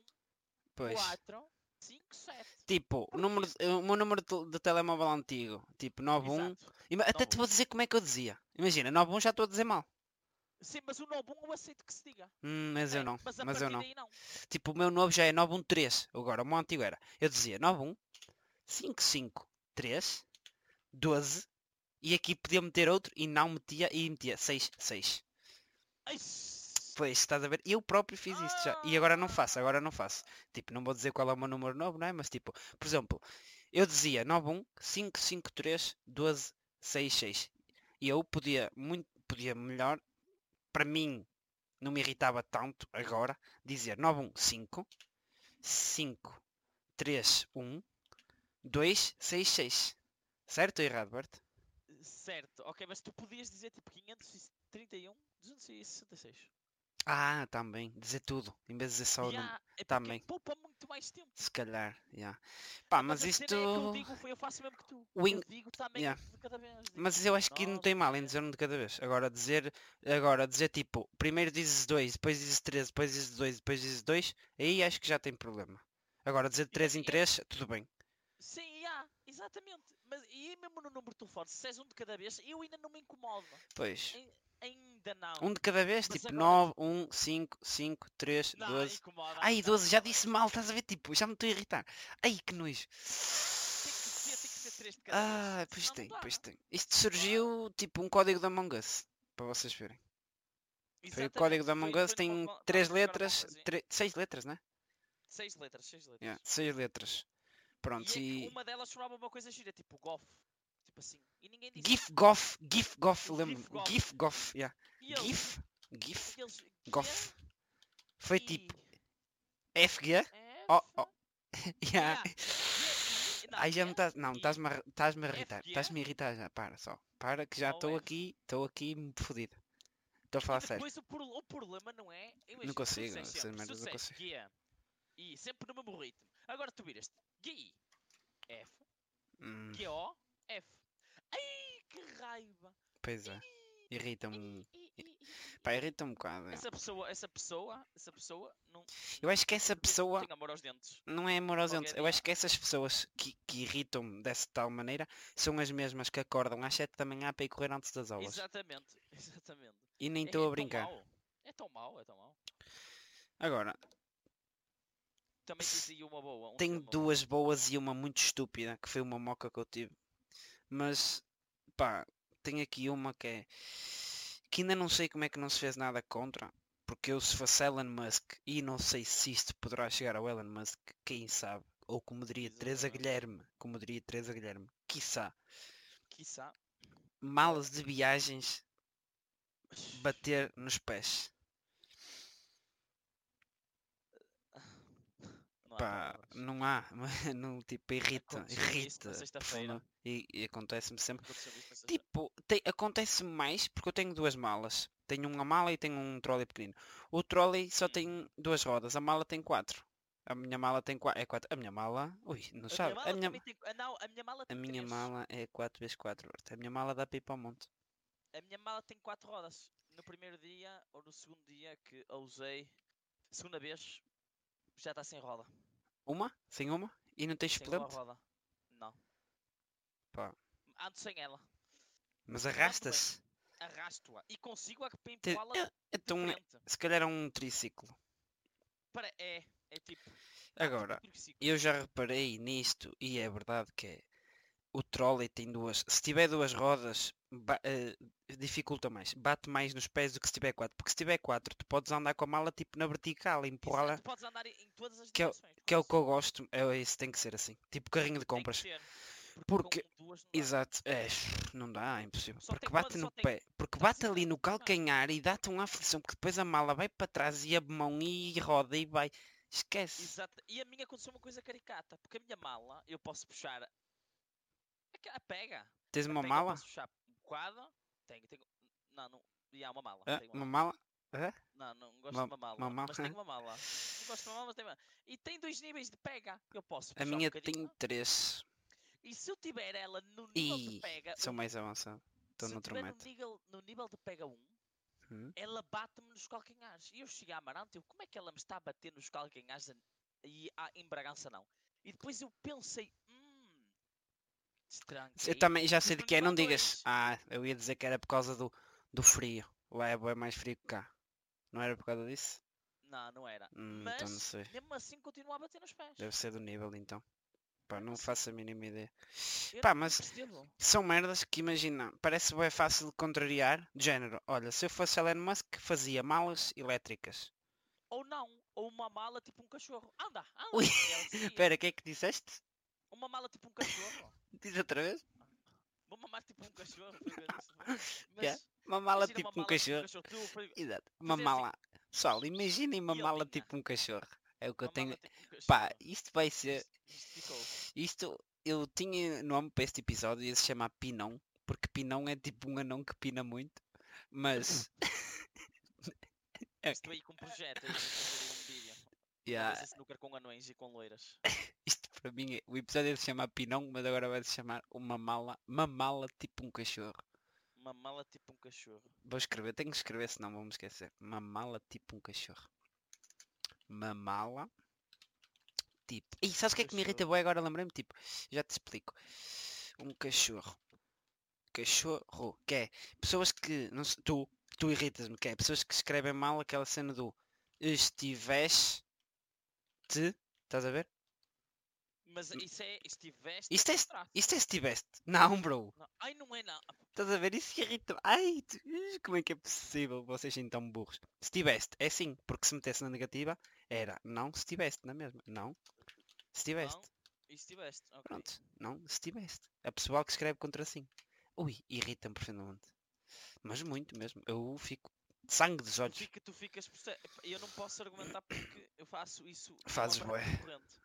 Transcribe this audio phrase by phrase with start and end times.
[0.75, 0.93] Pois.
[0.99, 1.43] 4,
[1.79, 2.45] 5, 7.
[2.65, 6.45] Tipo, o, número, de- o meu número de, telemóvel antigo, tipo 91.
[6.51, 6.73] Exato.
[6.89, 7.37] Ima- Até te 91.
[7.37, 8.39] vou dizer como é que eu dizia.
[8.57, 9.85] Imagina, 91 já estou a dizer mal.
[10.65, 12.29] Sim, mas o 9 eu aceito que se diga.
[12.43, 13.19] Hum, mas É, eu não.
[13.23, 13.81] Mas Mas eu não.
[13.95, 14.09] não.
[14.49, 16.07] Tipo, o meu novo já é 913.
[16.13, 16.99] Agora, o meu antigo era.
[17.21, 17.95] Eu dizia 91,
[18.67, 20.25] 553,
[20.91, 21.47] 12.
[22.01, 25.23] E aqui podia meter outro e não metia e metia 6, 6.
[26.05, 26.17] Ai,
[26.95, 27.61] Pois, estás a ver?
[27.65, 28.81] Eu próprio fiz isto já.
[28.85, 30.23] E agora não faço, agora não faço.
[30.53, 32.13] Tipo, não vou dizer qual é o meu número novo, não é?
[32.13, 33.21] Mas tipo, por exemplo,
[33.71, 37.49] eu dizia 91, 553, 12, 66.
[37.99, 39.99] E eu podia muito, podia melhor,
[40.75, 41.25] para mim,
[41.79, 44.85] não me irritava tanto agora, dizer 915,
[45.61, 46.41] 5,
[46.97, 47.81] 3, 1,
[48.61, 49.97] 2, 6, 6.
[50.45, 51.41] Certo ou errado, Berto?
[52.01, 56.51] Certo, ok, mas tu podias dizer tipo 531, 266.
[57.05, 57.93] Ah, também.
[57.97, 58.53] Dizer tudo.
[58.67, 59.31] Em vez de dizer só o.
[59.31, 60.19] Ya, é também.
[60.21, 61.29] poupa muito mais tempo.
[61.35, 62.37] Se calhar, já.
[62.89, 63.47] Pá, mas a isto.
[63.47, 65.05] cena é eu digo, eu faço mesmo que tu.
[65.13, 66.15] O in- Eu digo também Ya.
[66.15, 66.73] de cada vez.
[66.83, 68.25] digo, Mas eu acho que não tem mal em é.
[68.25, 68.99] dizer um de cada vez.
[69.01, 69.71] Agora dizer,
[70.05, 74.35] agora dizer tipo, primeiro dizes dois, depois dizes três, depois dizes dois, depois dizes dois,
[74.57, 75.79] aí acho que já tem problema.
[76.25, 77.87] Agora dizer de três em é- três, tudo bem.
[78.39, 79.94] Sim, ya, exatamente.
[80.15, 82.77] Mas e mesmo no número de telefone, se és um de cada vez, eu ainda
[82.77, 83.45] não me incomodo.
[83.75, 84.15] Pois.
[84.61, 85.33] Ainda não.
[85.49, 88.95] Um de cada vez, Mas tipo agora- 9, 1, 5, 5, 3, Não, 12.
[88.97, 89.39] incomoda.
[89.41, 90.81] Ai, não, 12, já disse mal, estás a ver?
[90.83, 91.85] Tipo, já me estou a irritar.
[92.23, 92.87] Ai, que nojo.
[92.87, 95.17] Tem que ser, tem que ser três de cada
[95.61, 96.19] Ah, pois tem, dá.
[96.19, 96.57] pois tem.
[96.71, 99.05] Isto surgiu tipo um código da Among Us,
[99.35, 99.99] para vocês verem.
[101.11, 103.63] Foi o código da Among Us, tem Among- três estava a jogar letras, Among Us,
[103.63, 104.57] tre- seis letras, né?
[105.27, 106.21] Seis letras, seis letras.
[106.21, 107.25] Yeah, seis letras.
[107.85, 108.47] Pronto, E, é e...
[108.49, 110.23] uma delas chamava uma coisa gira, tipo golf.
[110.85, 111.19] Tipo assim.
[111.43, 111.87] E ninguém disse.
[111.87, 114.57] GIF Goff, GIF Goff, O lembro GIF Goff.
[114.57, 114.75] Yeah.
[115.01, 115.59] E eles, GIF,
[116.03, 116.57] GIF e eles,
[116.89, 117.33] Goff.
[118.17, 118.73] Foi Gui, tipo
[119.75, 120.13] FG?
[120.15, 120.31] F,
[120.67, 121.07] Oh, oh.
[121.93, 122.23] yeah, Yeah.
[122.23, 124.15] I, não, Ai, já me estás.
[124.15, 125.61] Não, estás-me a, estás-me a irritar.
[125.65, 126.49] Estás-me a irritar já.
[126.49, 126.99] Para só.
[127.19, 128.35] Para que já estou aqui.
[128.41, 129.55] Estou aqui fodido.
[130.25, 130.83] Estou a falar E sério.
[130.83, 132.33] depois o, pro- o problema não é.
[132.47, 134.49] Imagina, tu consigo, se não disseste G,
[135.17, 136.19] I, sempre no mesmo ritmo.
[136.47, 137.09] Agora tu viras
[137.43, 137.71] G,
[138.49, 138.71] F,
[139.41, 140.15] Hum, G, O,
[140.47, 140.67] F.
[141.31, 142.73] Ai, que raiva!
[143.01, 143.39] pois é.
[143.91, 144.65] Irrita-me.
[145.61, 146.49] Pá, irrita-me um bocado.
[146.49, 146.53] é.
[146.53, 148.83] Essa pessoa, essa pessoa, essa pessoa não.
[149.21, 151.01] Eu acho que essa pessoa Tem amor aos dentes.
[151.05, 151.93] não é amor aos dentes.
[151.95, 156.19] Eu acho que essas pessoas que, que irritam-me dessa tal maneira são as mesmas que
[156.19, 158.33] acordam às 7 da manhã para ir correr antes das aulas.
[158.33, 159.75] Exatamente, exatamente.
[159.99, 160.83] E nem É- estou é a tão brincar.
[160.85, 161.05] mau,
[161.45, 162.35] É tão mau, é tão mau.
[163.39, 163.77] Agora,
[165.45, 166.53] Também tens aí uma boa.
[166.53, 169.91] Um tenho duas boas e uma muito estúpida, que foi uma moca que eu tive.
[170.69, 171.23] Mas,
[171.77, 172.05] pá,
[172.43, 173.45] tenho aqui uma que é.
[174.51, 176.51] que ainda não sei como é que não se fez nada contra.
[176.87, 180.43] Porque eu, se fosse Elon Musk, e não sei se isto poderá chegar ao Elon
[180.45, 181.65] Musk, quem sabe?
[181.87, 182.97] Ou como diria Teresa Exatamente.
[182.97, 185.33] Guilherme, como diria Teresa Guilherme, quiçá,
[186.09, 186.55] Quiçá.
[187.21, 188.63] malas de viagens
[190.01, 191.31] bater nos pés.
[196.33, 199.13] Não há não há, não, tipo, irrita, Aconteceu irrita.
[199.13, 199.81] sexta-feira.
[200.03, 201.25] E, e acontece-me sempre.
[201.33, 204.89] Sexta- Tipo, tem- acontece mais porque eu tenho duas malas.
[205.07, 206.73] Tenho uma mala e tenho um trolley pequenino.
[207.11, 207.89] O trolley só Hum.
[207.89, 209.83] tem duas rodas, a mala tem quatro.
[210.25, 211.21] A minha mala tem quatro.
[211.21, 211.47] É quatro.
[211.51, 212.11] A minha mala.
[212.25, 212.93] Ui, não A sabe.
[212.93, 213.55] minha A mala minha, também tem.
[213.75, 216.29] Não, a minha mala a minha mala é 4x4.
[216.51, 217.67] A minha mala dá para ir para o monte.
[218.33, 219.71] A minha mala tem quatro rodas.
[219.95, 222.67] No primeiro dia ou no segundo dia que a usei,
[223.31, 224.01] segunda vez,
[224.77, 225.45] já está sem roda.
[226.05, 226.31] Uma?
[226.47, 226.91] Sem uma?
[227.17, 227.95] E não tens Sem uma suplente?
[227.95, 228.19] roda.
[228.79, 228.93] Não.
[230.13, 230.33] Pá.
[230.79, 231.39] Ando sem ela.
[232.27, 233.21] Mas arrasta-se.
[233.59, 234.23] Arrasto-a.
[234.27, 236.61] E consigo empurrá-la é- Então, é- frente.
[236.67, 237.95] se calhar é um triciclo.
[238.91, 240.09] Para, é, é tipo.
[240.57, 244.01] Agora, tipo eu já reparei nisto e é verdade que é.
[244.73, 245.83] O trolley tem duas.
[245.87, 247.13] Se tiver duas rodas,
[247.63, 247.95] eh,
[248.37, 249.13] dificulta mais.
[249.13, 250.75] Bate mais nos pés do que se tiver quatro.
[250.77, 253.97] Porque se tiver quatro, tu podes andar com a mala tipo na vertical, e empurrá-la.
[253.99, 255.31] Podes andar em todas as que é.
[255.65, 256.47] Que é o que eu gosto.
[256.51, 257.57] É isso, tem que ser assim.
[257.71, 258.63] Tipo carrinho de Tem compras.
[259.47, 260.21] Porque- não dá.
[260.33, 260.81] Exato.
[260.85, 261.07] É,
[261.53, 262.39] não dá, é impossível.
[262.41, 263.41] Só Porque tem bate no tem pé.
[263.57, 264.37] Porque trás e bate ali no não.
[264.37, 265.99] calcanhar e dá-te uma aflição.
[265.99, 269.11] Porque depois a mala vai para trás e a mão e roda e vai.
[269.49, 270.03] Esquece.
[270.03, 270.43] Exato.
[270.47, 273.61] E a minha aconteceu uma coisa caricata, porque a minha mala eu posso puxar.
[273.63, 275.65] A pega.
[275.91, 276.55] Tens uma mala?
[277.25, 277.67] Um bocado.
[278.07, 278.41] Tenho, tenho.
[278.93, 279.21] Não, não.
[279.51, 280.03] E há uma mala.
[280.05, 280.73] Ah, tenho uma mala.
[281.11, 281.33] mala?
[281.55, 282.55] Não, não gosto uma- de uma mala.
[282.57, 282.87] uma mala?
[282.87, 283.51] Mas tenho uma mala.
[284.05, 284.77] Não gosto de uma mala, mas tenho uma.
[285.07, 286.39] E tem dois níveis de pega.
[286.53, 288.45] Eu posso A um minha bocadinho, tem três.
[289.03, 291.15] E se eu tiver ela no nível de E pega.
[291.17, 292.01] sou um, mais avançado.
[292.31, 294.37] Estou se eu noutro tiver no nível, no nível de pega 1,
[295.11, 295.31] Hum?
[295.35, 296.91] ela bate-me nos calcanhares.
[296.93, 299.07] E eu cheguei a Amarante, eu, como é que ela me está a bater nos
[299.09, 299.71] calcanhares
[300.23, 301.45] e a, em Bragança não?
[301.83, 302.91] E depois eu pensei,
[305.27, 306.81] Eu também já sei de que é, não digas.
[306.85, 308.51] Ah, eu ia dizer que era por causa do,
[308.93, 309.45] do frio.
[309.71, 310.89] Lá é mais frio que cá.
[311.51, 312.41] Não era por causa disso?
[312.85, 313.49] Não, não era.
[313.55, 314.45] Hum, Mas, então não sei.
[314.53, 315.95] mesmo assim, continua a bater nos pés.
[315.97, 317.03] Deve ser do nível então.
[317.67, 318.91] Pá, não faço a mínima ideia.
[319.53, 320.47] Eu Pá, mas percebo.
[320.57, 323.67] são merdas que imagina, parece bem fácil de contrariar.
[323.73, 327.33] De género, olha, se eu fosse Elon Musk, fazia malas elétricas.
[327.89, 329.91] Ou não, ou uma mala tipo um cachorro.
[329.99, 330.57] Anda, anda.
[331.11, 332.41] Espera, o que é que disseste?
[332.95, 334.13] Uma mala tipo um cachorro.
[334.41, 335.05] Diz outra vez?
[335.89, 336.97] Uma mala tipo um cachorro.
[337.67, 340.03] Mas, Yeah, Uma mala imagina uma tipo um mala cachorro.
[340.09, 340.91] Tu, foi- Exato.
[340.99, 341.35] Uma Fazer assim.
[341.41, 341.53] mala.
[341.91, 344.07] Pessoal, imaginem uma mala tipo um cachorro.
[344.41, 344.87] É o que eu uma tenho.
[344.89, 345.75] mala tipo um Pá, cachorro.
[345.81, 346.65] isto vai ser.
[346.87, 352.15] Isto- isto eu tinha nome para este episódio, ia se chamar Pinão, porque pinão é
[352.15, 353.61] tipo um anão que pina muito.
[354.09, 354.69] Mas.
[356.63, 358.73] Estou aí com um projeto aí um vídeo.
[359.27, 359.59] yeah,
[359.99, 361.19] com anões e com loiras.
[362.05, 362.41] para mim é.
[362.45, 365.39] O episódio de se chamar pinão, mas agora vai se chamar uma mala.
[365.47, 366.93] Uma mala tipo um cachorro.
[367.57, 368.83] Uma mala tipo um cachorro.
[369.03, 370.93] Vou escrever, tenho que escrever senão vou me esquecer.
[370.99, 372.47] Uma mala tipo um cachorro.
[373.67, 374.47] Uma mala
[375.87, 376.15] tipo.
[376.21, 377.71] E sabes o que é que me irrita bué agora lembrei-me?
[377.71, 377.95] Tipo,
[378.29, 378.93] já te explico.
[379.79, 380.55] Um cachorro.
[381.53, 382.39] Cachorro.
[382.45, 382.69] Que é
[383.01, 383.67] pessoas que.
[383.71, 387.11] Não sei, tu, tu irritas-me, que é pessoas que escrevem mal aquela cena do
[387.59, 388.85] estiveste.
[389.89, 390.87] Estás a ver?
[392.15, 392.79] Mas isso é.
[392.85, 393.53] Estiveste.
[393.53, 393.75] Isto é,
[394.15, 394.87] isto é estiveste.
[395.05, 395.73] Não, bro.
[395.77, 395.87] Não.
[395.99, 396.59] Ai, não é não.
[396.89, 397.35] Estás a ver?
[397.35, 398.59] Isso irrita Ai, tu-
[399.03, 400.99] como é que é possível vocês serem tão burros?
[401.21, 403.37] Se tiveste, é sim, porque se metesse na negativa,
[403.69, 405.21] era não se tiveste, na mesma.
[405.27, 405.55] Não.
[406.31, 406.75] Se tiveste.
[406.75, 406.95] Não.
[407.35, 407.83] Estiveste.
[407.91, 408.01] ok.
[408.03, 408.41] Pronto.
[408.59, 409.41] Não, se tiveste.
[409.63, 410.87] A pessoal que escreve contra sim.
[411.35, 412.67] Ui, irrita-me profundamente.
[413.43, 414.23] Mas muito mesmo.
[414.25, 414.89] Eu fico
[415.27, 415.97] sangue dos olhos.
[415.97, 416.69] fica, tu ficas.
[417.23, 419.57] Eu não posso argumentar porque eu faço isso.
[419.67, 420.21] Fazes bué.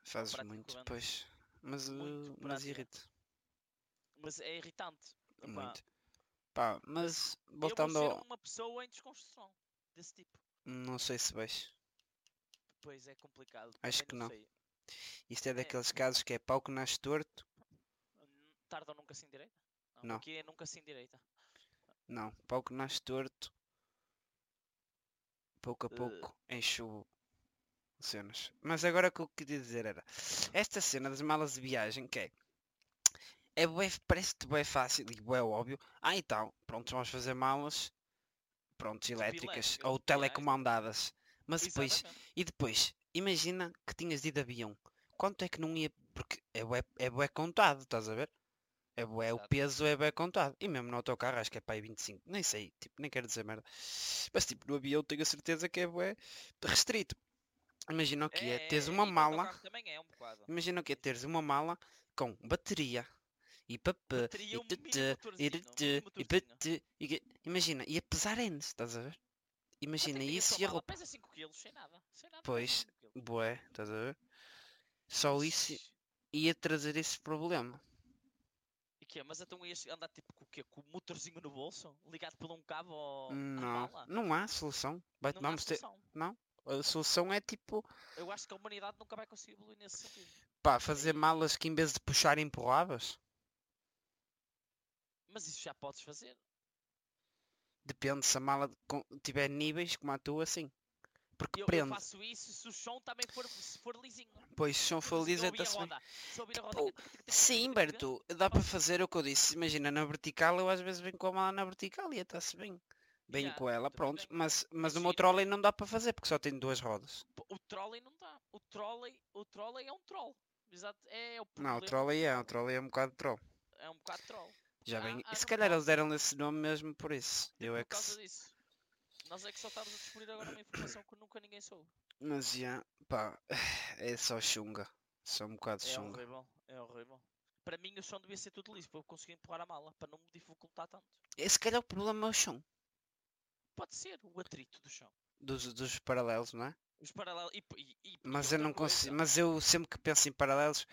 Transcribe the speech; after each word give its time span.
Fazes 0.04 0.34
muito, 0.44 0.68
recorrente. 0.68 0.84
pois. 0.86 1.26
Mas, 1.62 1.88
Muito 1.90 2.40
uh, 2.40 2.48
mas 2.48 2.64
irrita. 2.64 2.98
Mas 4.16 4.40
é 4.40 4.56
irritante. 4.56 5.14
Muito. 5.46 5.84
Pá, 6.54 6.80
mas 6.86 7.34
Eu 7.48 7.58
vou 7.58 7.60
voltando 7.68 7.92
ser 7.92 8.10
ao. 8.10 8.22
uma 8.24 8.38
pessoa 8.38 8.84
em 8.84 8.88
desconstrução 8.88 9.52
desse 9.94 10.14
tipo. 10.14 10.38
Não 10.64 10.98
sei 10.98 11.18
se 11.18 11.32
vais. 11.34 11.72
Pois 12.80 13.06
é 13.06 13.14
complicado. 13.14 13.76
Acho 13.82 14.04
que 14.04 14.14
não. 14.14 14.28
sei. 14.28 14.46
Isto 15.28 15.46
é 15.48 15.50
É. 15.50 15.54
daqueles 15.54 15.92
casos 15.92 16.22
que 16.22 16.32
é 16.32 16.38
pau 16.38 16.60
que 16.62 16.70
nasce 16.70 16.98
torto. 16.98 17.46
Tarda 18.68 18.94
nunca 18.94 19.14
se 19.14 19.26
endireita? 19.26 19.54
Não. 20.02 20.16
Aqui 20.16 20.36
é 20.36 20.42
nunca 20.42 20.64
se 20.64 20.78
endireita. 20.80 21.20
Não, 22.08 22.32
pau 22.48 22.62
que 22.62 22.72
nasce 22.72 23.00
torto. 23.02 23.52
Pouco 25.62 25.86
a 25.86 25.90
Eh. 25.90 25.94
pouco 25.94 26.36
enche 26.48 26.82
o 26.82 27.04
cenas. 28.00 28.50
Mas 28.62 28.84
agora 28.84 29.08
o 29.08 29.12
que 29.12 29.20
eu 29.20 29.28
queria 29.36 29.58
dizer 29.58 29.84
era 29.86 30.02
esta 30.52 30.80
cena 30.80 31.10
das 31.10 31.20
malas 31.20 31.54
de 31.54 31.60
viagem 31.60 32.06
que 32.06 32.18
é 32.20 32.30
é 33.56 33.66
bué, 33.66 33.90
parece-te 34.06 34.46
bué 34.46 34.64
fácil 34.64 35.06
e 35.10 35.20
bué 35.20 35.42
óbvio. 35.42 35.78
Ah 36.00 36.16
então, 36.16 36.52
pronto, 36.66 36.90
vamos 36.92 37.08
fazer 37.10 37.34
malas 37.34 37.92
pronto, 38.78 39.06
elétricas 39.10 39.76
elétricas, 39.76 39.78
ou 39.82 39.92
yeah, 39.92 40.00
telecomandadas. 40.06 41.12
Mas 41.46 41.62
depois, 41.62 41.92
Exatamente. 42.00 42.32
e 42.36 42.44
depois, 42.44 42.94
imagina 43.12 43.72
que 43.86 43.94
tinhas 43.94 44.24
ido 44.24 44.34
de 44.36 44.40
avião. 44.40 44.76
Quanto 45.18 45.44
é 45.44 45.48
que 45.48 45.60
não 45.60 45.76
ia, 45.76 45.90
porque 46.14 46.42
é 46.54 46.64
bué, 46.64 46.82
é 46.98 47.10
bué 47.10 47.28
contado, 47.28 47.82
estás 47.82 48.08
a 48.08 48.14
ver? 48.14 48.30
É 49.00 49.06
bué, 49.06 49.32
o 49.32 49.38
peso 49.48 49.86
é 49.86 49.96
bué 49.96 50.10
contado. 50.10 50.56
E 50.60 50.68
mesmo 50.68 50.90
no 50.90 50.96
autocarro 50.96 51.38
acho 51.38 51.50
que 51.50 51.58
é 51.58 51.60
para 51.60 51.74
aí 51.74 51.80
25, 51.80 52.22
nem 52.26 52.42
sei, 52.42 52.72
tipo, 52.78 53.00
nem 53.00 53.10
quero 53.10 53.26
dizer 53.26 53.44
merda. 53.44 53.64
Mas 54.32 54.46
tipo, 54.46 54.66
no 54.68 54.76
avião 54.76 55.02
tenho 55.02 55.22
a 55.22 55.24
certeza 55.24 55.68
que 55.68 55.80
é 55.80 55.86
bué 55.86 56.16
restrito. 56.64 57.16
Imagina 57.88 58.26
o 58.26 58.30
que 58.30 58.44
é, 58.44 58.58
teres 58.68 58.88
é, 58.88 58.90
uma 58.90 59.06
mala, 59.06 59.50
é 59.86 60.00
um 60.00 60.04
imagina 60.48 60.80
o 60.80 60.84
que 60.84 60.92
é 60.92 60.96
teres 60.96 61.24
uma 61.24 61.42
mala 61.42 61.78
com 62.14 62.36
bateria 62.44 63.06
e 63.70 63.78
Bateria, 63.78 64.56
e 64.56 64.64
tete, 64.64 65.00
e 65.38 66.20
e 66.20 66.24
pete, 66.24 66.82
e 67.00 67.22
imagina, 67.46 67.84
ia 67.86 68.02
pesar 68.02 68.36
N, 68.38 68.58
estás 68.58 68.96
a 68.96 69.02
ver? 69.02 69.16
Imagina 69.80 70.18
que 70.18 70.24
isso 70.24 70.60
e 70.60 70.64
a 70.64 70.68
roupa. 70.68 70.92
Pesa 70.92 71.06
5 71.06 71.30
kg, 71.30 71.48
sem 71.52 71.72
nada. 71.72 72.02
Sem 72.12 72.28
nada. 72.30 72.42
Pois, 72.42 72.80
5 72.80 72.92
quilos. 73.00 73.24
Bué, 73.24 73.62
estás 73.68 73.88
a 73.88 73.92
ver? 73.92 74.16
Só 75.06 75.40
isso 75.44 75.78
ia 76.32 76.52
trazer 76.52 76.96
esse 76.96 77.20
problema. 77.20 77.80
Que 79.10 79.18
é? 79.18 79.24
Mas 79.24 79.40
então 79.40 79.66
ias 79.66 79.86
andar 79.88 80.08
tipo 80.08 80.32
com 80.34 80.44
o 80.44 80.46
quê? 80.46 80.62
Com 80.70 80.80
o 80.82 80.84
motorzinho 80.92 81.40
no 81.42 81.50
bolso? 81.50 81.92
Ligado 82.06 82.36
por 82.36 82.50
um 82.52 82.62
cabo 82.62 82.94
ao... 82.94 83.30
à 83.30 83.34
Não, 83.34 83.62
mala? 83.90 84.06
não 84.06 84.32
há 84.32 84.46
solução. 84.46 85.02
Vai, 85.20 85.32
Não 85.32 85.40
há 85.40 85.42
vamos 85.42 85.64
ter. 85.64 85.76
solução. 85.78 86.00
Não. 86.14 86.38
A 86.64 86.82
solução 86.82 87.32
é 87.32 87.40
tipo, 87.40 87.84
Eu 88.16 88.30
acho 88.30 88.46
que 88.46 88.54
a 88.54 88.56
humanidade 88.56 88.96
nunca 89.00 89.16
vai 89.16 89.26
conseguir 89.26 89.52
evoluir 89.54 89.76
nesse 89.78 89.96
sentido. 89.96 90.30
pá, 90.62 90.78
fazer 90.78 91.12
malas 91.12 91.56
que 91.56 91.66
em 91.66 91.74
vez 91.74 91.92
de 91.92 91.98
puxar 92.00 92.38
empurravas. 92.38 93.18
Mas 95.28 95.48
isso 95.48 95.60
já 95.60 95.74
podes 95.74 96.02
fazer. 96.02 96.36
Depende 97.84 98.24
se 98.24 98.36
a 98.36 98.40
mala 98.40 98.70
tiver 99.22 99.48
níveis 99.48 99.96
como 99.96 100.12
a 100.12 100.18
tua, 100.18 100.46
sim. 100.46 100.70
Porque 101.40 101.60
Eu, 101.60 101.62
eu 101.62 101.66
prende. 101.66 101.88
faço 101.88 102.22
isso 102.22 102.52
se 102.52 102.68
o 102.68 102.72
chão 102.72 103.00
também 103.00 103.24
for, 103.32 103.46
se 103.48 103.78
for 103.78 103.96
lisinho. 103.96 104.28
Pois 104.54 104.76
se 104.76 104.84
se 104.84 104.92
eu 104.92 104.96
ouvir 104.98 105.40
a 105.42 105.48
está-se 105.48 105.78
bem. 105.78 105.88
eu 106.36 106.94
Sim, 107.26 107.72
Berto, 107.72 108.22
dá 108.36 108.50
para 108.50 108.60
fazer 108.62 109.00
o 109.00 109.08
que 109.08 109.16
eu 109.16 109.22
disse. 109.22 109.54
Imagina, 109.54 109.90
na 109.90 110.04
vertical 110.04 110.58
eu 110.58 110.68
às 110.68 110.80
vezes 110.82 111.00
venho 111.00 111.16
com 111.16 111.28
a 111.28 111.32
mala 111.32 111.52
na 111.52 111.64
vertical 111.64 112.12
e 112.12 112.18
está-se 112.18 112.56
bem. 112.58 112.78
Bem 113.26 113.46
Já, 113.46 113.54
com 113.54 113.70
ela, 113.70 113.90
pronto. 113.90 114.18
venho. 114.18 114.28
Mas, 114.38 114.66
mas 114.70 114.96
o 114.96 115.00
meu 115.00 115.14
trolley 115.14 115.46
não 115.46 115.58
dá 115.60 115.72
para 115.72 115.86
fazer 115.86 116.12
porque 116.12 116.28
só 116.28 116.38
tem 116.38 116.58
duas 116.58 116.80
rodas. 116.80 117.24
O 117.48 117.58
trolley 117.60 118.00
não 118.02 118.12
dá. 118.20 118.38
O 118.52 118.60
trolley, 118.60 119.18
o 119.32 119.44
trolley 119.46 119.86
é 119.86 119.92
um 119.92 120.00
troll. 120.00 120.36
Exato. 120.70 120.98
É 121.06 121.40
o 121.40 121.46
Não, 121.56 121.76
o 121.78 121.80
problema 121.80 121.86
trolley 121.86 122.22
é, 122.24 122.36
o 122.38 122.44
trolley 122.44 122.76
é 122.76 122.80
um 122.80 122.84
bocado 122.84 123.12
troll. 123.16 123.40
É 123.78 123.88
um 123.88 123.94
bocado 123.94 124.22
troll. 124.26 124.48
Já 124.84 124.98
Há- 124.98 125.00
vem. 125.02 125.22
há 125.24 125.34
Se 125.34 125.46
calhar 125.46 125.70
eles 125.72 125.86
deram 125.86 126.12
esse 126.14 126.36
nome 126.36 126.58
mesmo 126.58 126.94
por 126.94 127.12
isso. 127.12 127.50
Eu 127.60 127.76
é 127.76 127.84
Por 127.84 127.90
que. 127.90 127.96
causa 127.96 128.20
disso. 128.20 128.52
Nós 129.30 129.44
é 129.44 129.52
que 129.52 129.60
só 129.60 129.68
estamos 129.68 129.94
a 129.94 129.96
descobrir 129.96 130.30
agora 130.30 130.50
uma 130.50 130.60
informação 130.60 131.02
que 131.04 131.16
nunca 131.16 131.40
ninguém 131.40 131.60
soube. 131.60 131.88
Mas 132.20 132.52
já, 132.52 132.84
pá, 133.08 133.38
é 133.98 134.16
só 134.16 134.40
chunga. 134.40 134.86
Só 135.24 135.44
um 135.46 135.54
bocado 135.54 135.82
É 135.84 135.86
chunga. 135.86 136.16
horrível. 136.18 136.46
É 136.68 136.80
horrível. 136.80 137.20
Para 137.64 137.78
mim 137.78 137.94
o 137.98 138.02
chão 138.02 138.20
devia 138.20 138.36
ser 138.36 138.50
tudo 138.50 138.74
liso 138.74 138.88
para 138.90 138.98
eu 138.98 139.04
conseguir 139.04 139.34
empurrar 139.34 139.60
a 139.60 139.66
mala, 139.66 139.92
para 139.98 140.08
não 140.10 140.18
me 140.18 140.24
dificultar 140.40 140.88
tanto. 140.88 141.04
E 141.38 141.48
se 141.48 141.58
calhar 141.58 141.78
o 141.80 141.82
problema 141.84 142.26
é 142.26 142.30
o 142.30 142.32
chão. 142.32 142.62
Pode 143.76 143.94
ser 143.94 144.18
o 144.24 144.40
atrito 144.40 144.80
do 144.82 144.88
chão. 144.90 145.08
Dos, 145.38 145.72
dos 145.72 145.98
paralelos, 146.00 146.52
não 146.52 146.66
é? 146.66 146.74
Os 146.98 147.12
paralelos. 147.12 147.52
E, 147.54 147.62
e, 147.76 147.96
e- 148.14 148.20
Mas 148.24 148.50
eu 148.52 148.58
outra 148.58 148.68
não 148.68 148.74
consigo. 148.74 149.14
Mas 149.14 149.38
eu 149.38 149.60
sempre 149.60 149.88
que 149.88 149.98
penso 149.98 150.28
em 150.28 150.32
paralelos, 150.32 150.86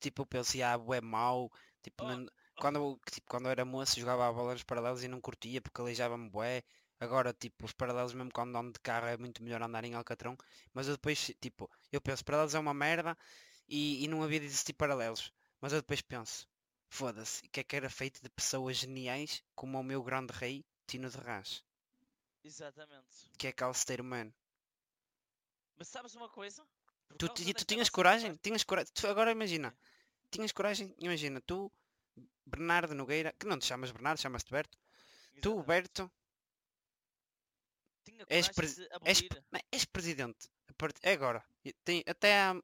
tipo, 0.00 0.22
eu 0.22 0.26
penso, 0.26 0.56
ah, 0.62 0.96
é 0.96 1.00
mau. 1.00 1.50
Tipo, 1.82 2.04
Oh, 2.04 2.08
não- 2.08 2.26
quando, 2.58 2.76
eu, 2.76 3.00
tipo, 3.12 3.26
quando 3.28 3.46
eu 3.46 3.50
era 3.52 3.64
moço 3.64 4.00
jogava 4.00 4.26
a 4.28 4.32
bola 4.32 4.52
nos 4.54 4.64
paralelos 4.64 5.04
e 5.04 5.08
não 5.08 5.20
curtia 5.20 5.60
porque 5.62 5.80
aleijava-me 5.80 6.28
bué. 6.28 6.62
Agora, 7.00 7.32
tipo, 7.32 7.64
os 7.66 7.72
paralelos 7.72 8.14
mesmo 8.14 8.30
quando 8.32 8.56
ando 8.56 8.72
de 8.72 8.80
carro 8.80 9.06
é 9.06 9.16
muito 9.16 9.42
melhor 9.42 9.62
andar 9.62 9.84
em 9.84 9.94
Alcatrão. 9.94 10.36
Mas 10.74 10.86
eu 10.88 10.94
depois, 10.94 11.32
tipo, 11.40 11.70
eu 11.92 12.00
penso, 12.00 12.24
paralelos 12.24 12.54
é 12.54 12.58
uma 12.58 12.74
merda 12.74 13.16
e, 13.68 14.04
e 14.04 14.08
não 14.08 14.22
havia 14.22 14.40
de 14.40 14.46
existir 14.46 14.72
paralelos. 14.74 15.32
Mas 15.60 15.72
eu 15.72 15.80
depois 15.80 16.00
penso, 16.02 16.46
foda-se, 16.90 17.48
que 17.48 17.60
é 17.60 17.64
que 17.64 17.76
era 17.76 17.90
feito 17.90 18.22
de 18.22 18.28
pessoas 18.30 18.76
geniais 18.78 19.42
como 19.54 19.78
o 19.78 19.84
meu 19.84 20.02
grande 20.02 20.32
rei, 20.32 20.64
Tino 20.86 21.08
de 21.10 21.16
Rãs, 21.18 21.64
Exatamente. 22.42 23.28
que 23.38 23.46
é 23.46 23.52
calceteiro 23.52 24.04
man. 24.04 24.30
Mas 25.78 25.88
sabes 25.88 26.14
uma 26.14 26.28
coisa? 26.28 26.62
Por 27.08 27.16
Tu, 27.18 27.26
ti- 27.34 27.54
tu 27.54 27.64
tinhas 27.70 27.90
coragem? 27.96 28.32
Tinhas 28.44 28.64
coragem? 28.64 28.92
Tu 28.94 29.06
agora 29.06 29.30
imagina. 29.38 29.70
Tinhas 30.30 30.52
coragem? 30.52 30.94
Imagina, 30.98 31.40
tu, 31.40 31.72
Bernardo 32.46 32.94
Nogueira, 32.94 33.32
que 33.38 33.46
não 33.46 33.58
te 33.58 33.66
chamas 33.66 33.90
Bernardo, 33.92 34.20
chamas-te 34.20 34.50
Berto. 34.56 34.78
Tu, 35.42 35.50
Exatamente. 35.50 35.66
Berto, 35.70 36.10
Tinha 38.06 38.24
és 38.28 38.48
de 38.48 38.88
és, 39.04 39.22
não, 39.50 39.60
és 39.72 39.84
presidente. 39.84 40.48
É 41.02 41.12
agora. 41.12 41.44
Tem, 41.84 42.04
até 42.06 42.40
à, 42.40 42.54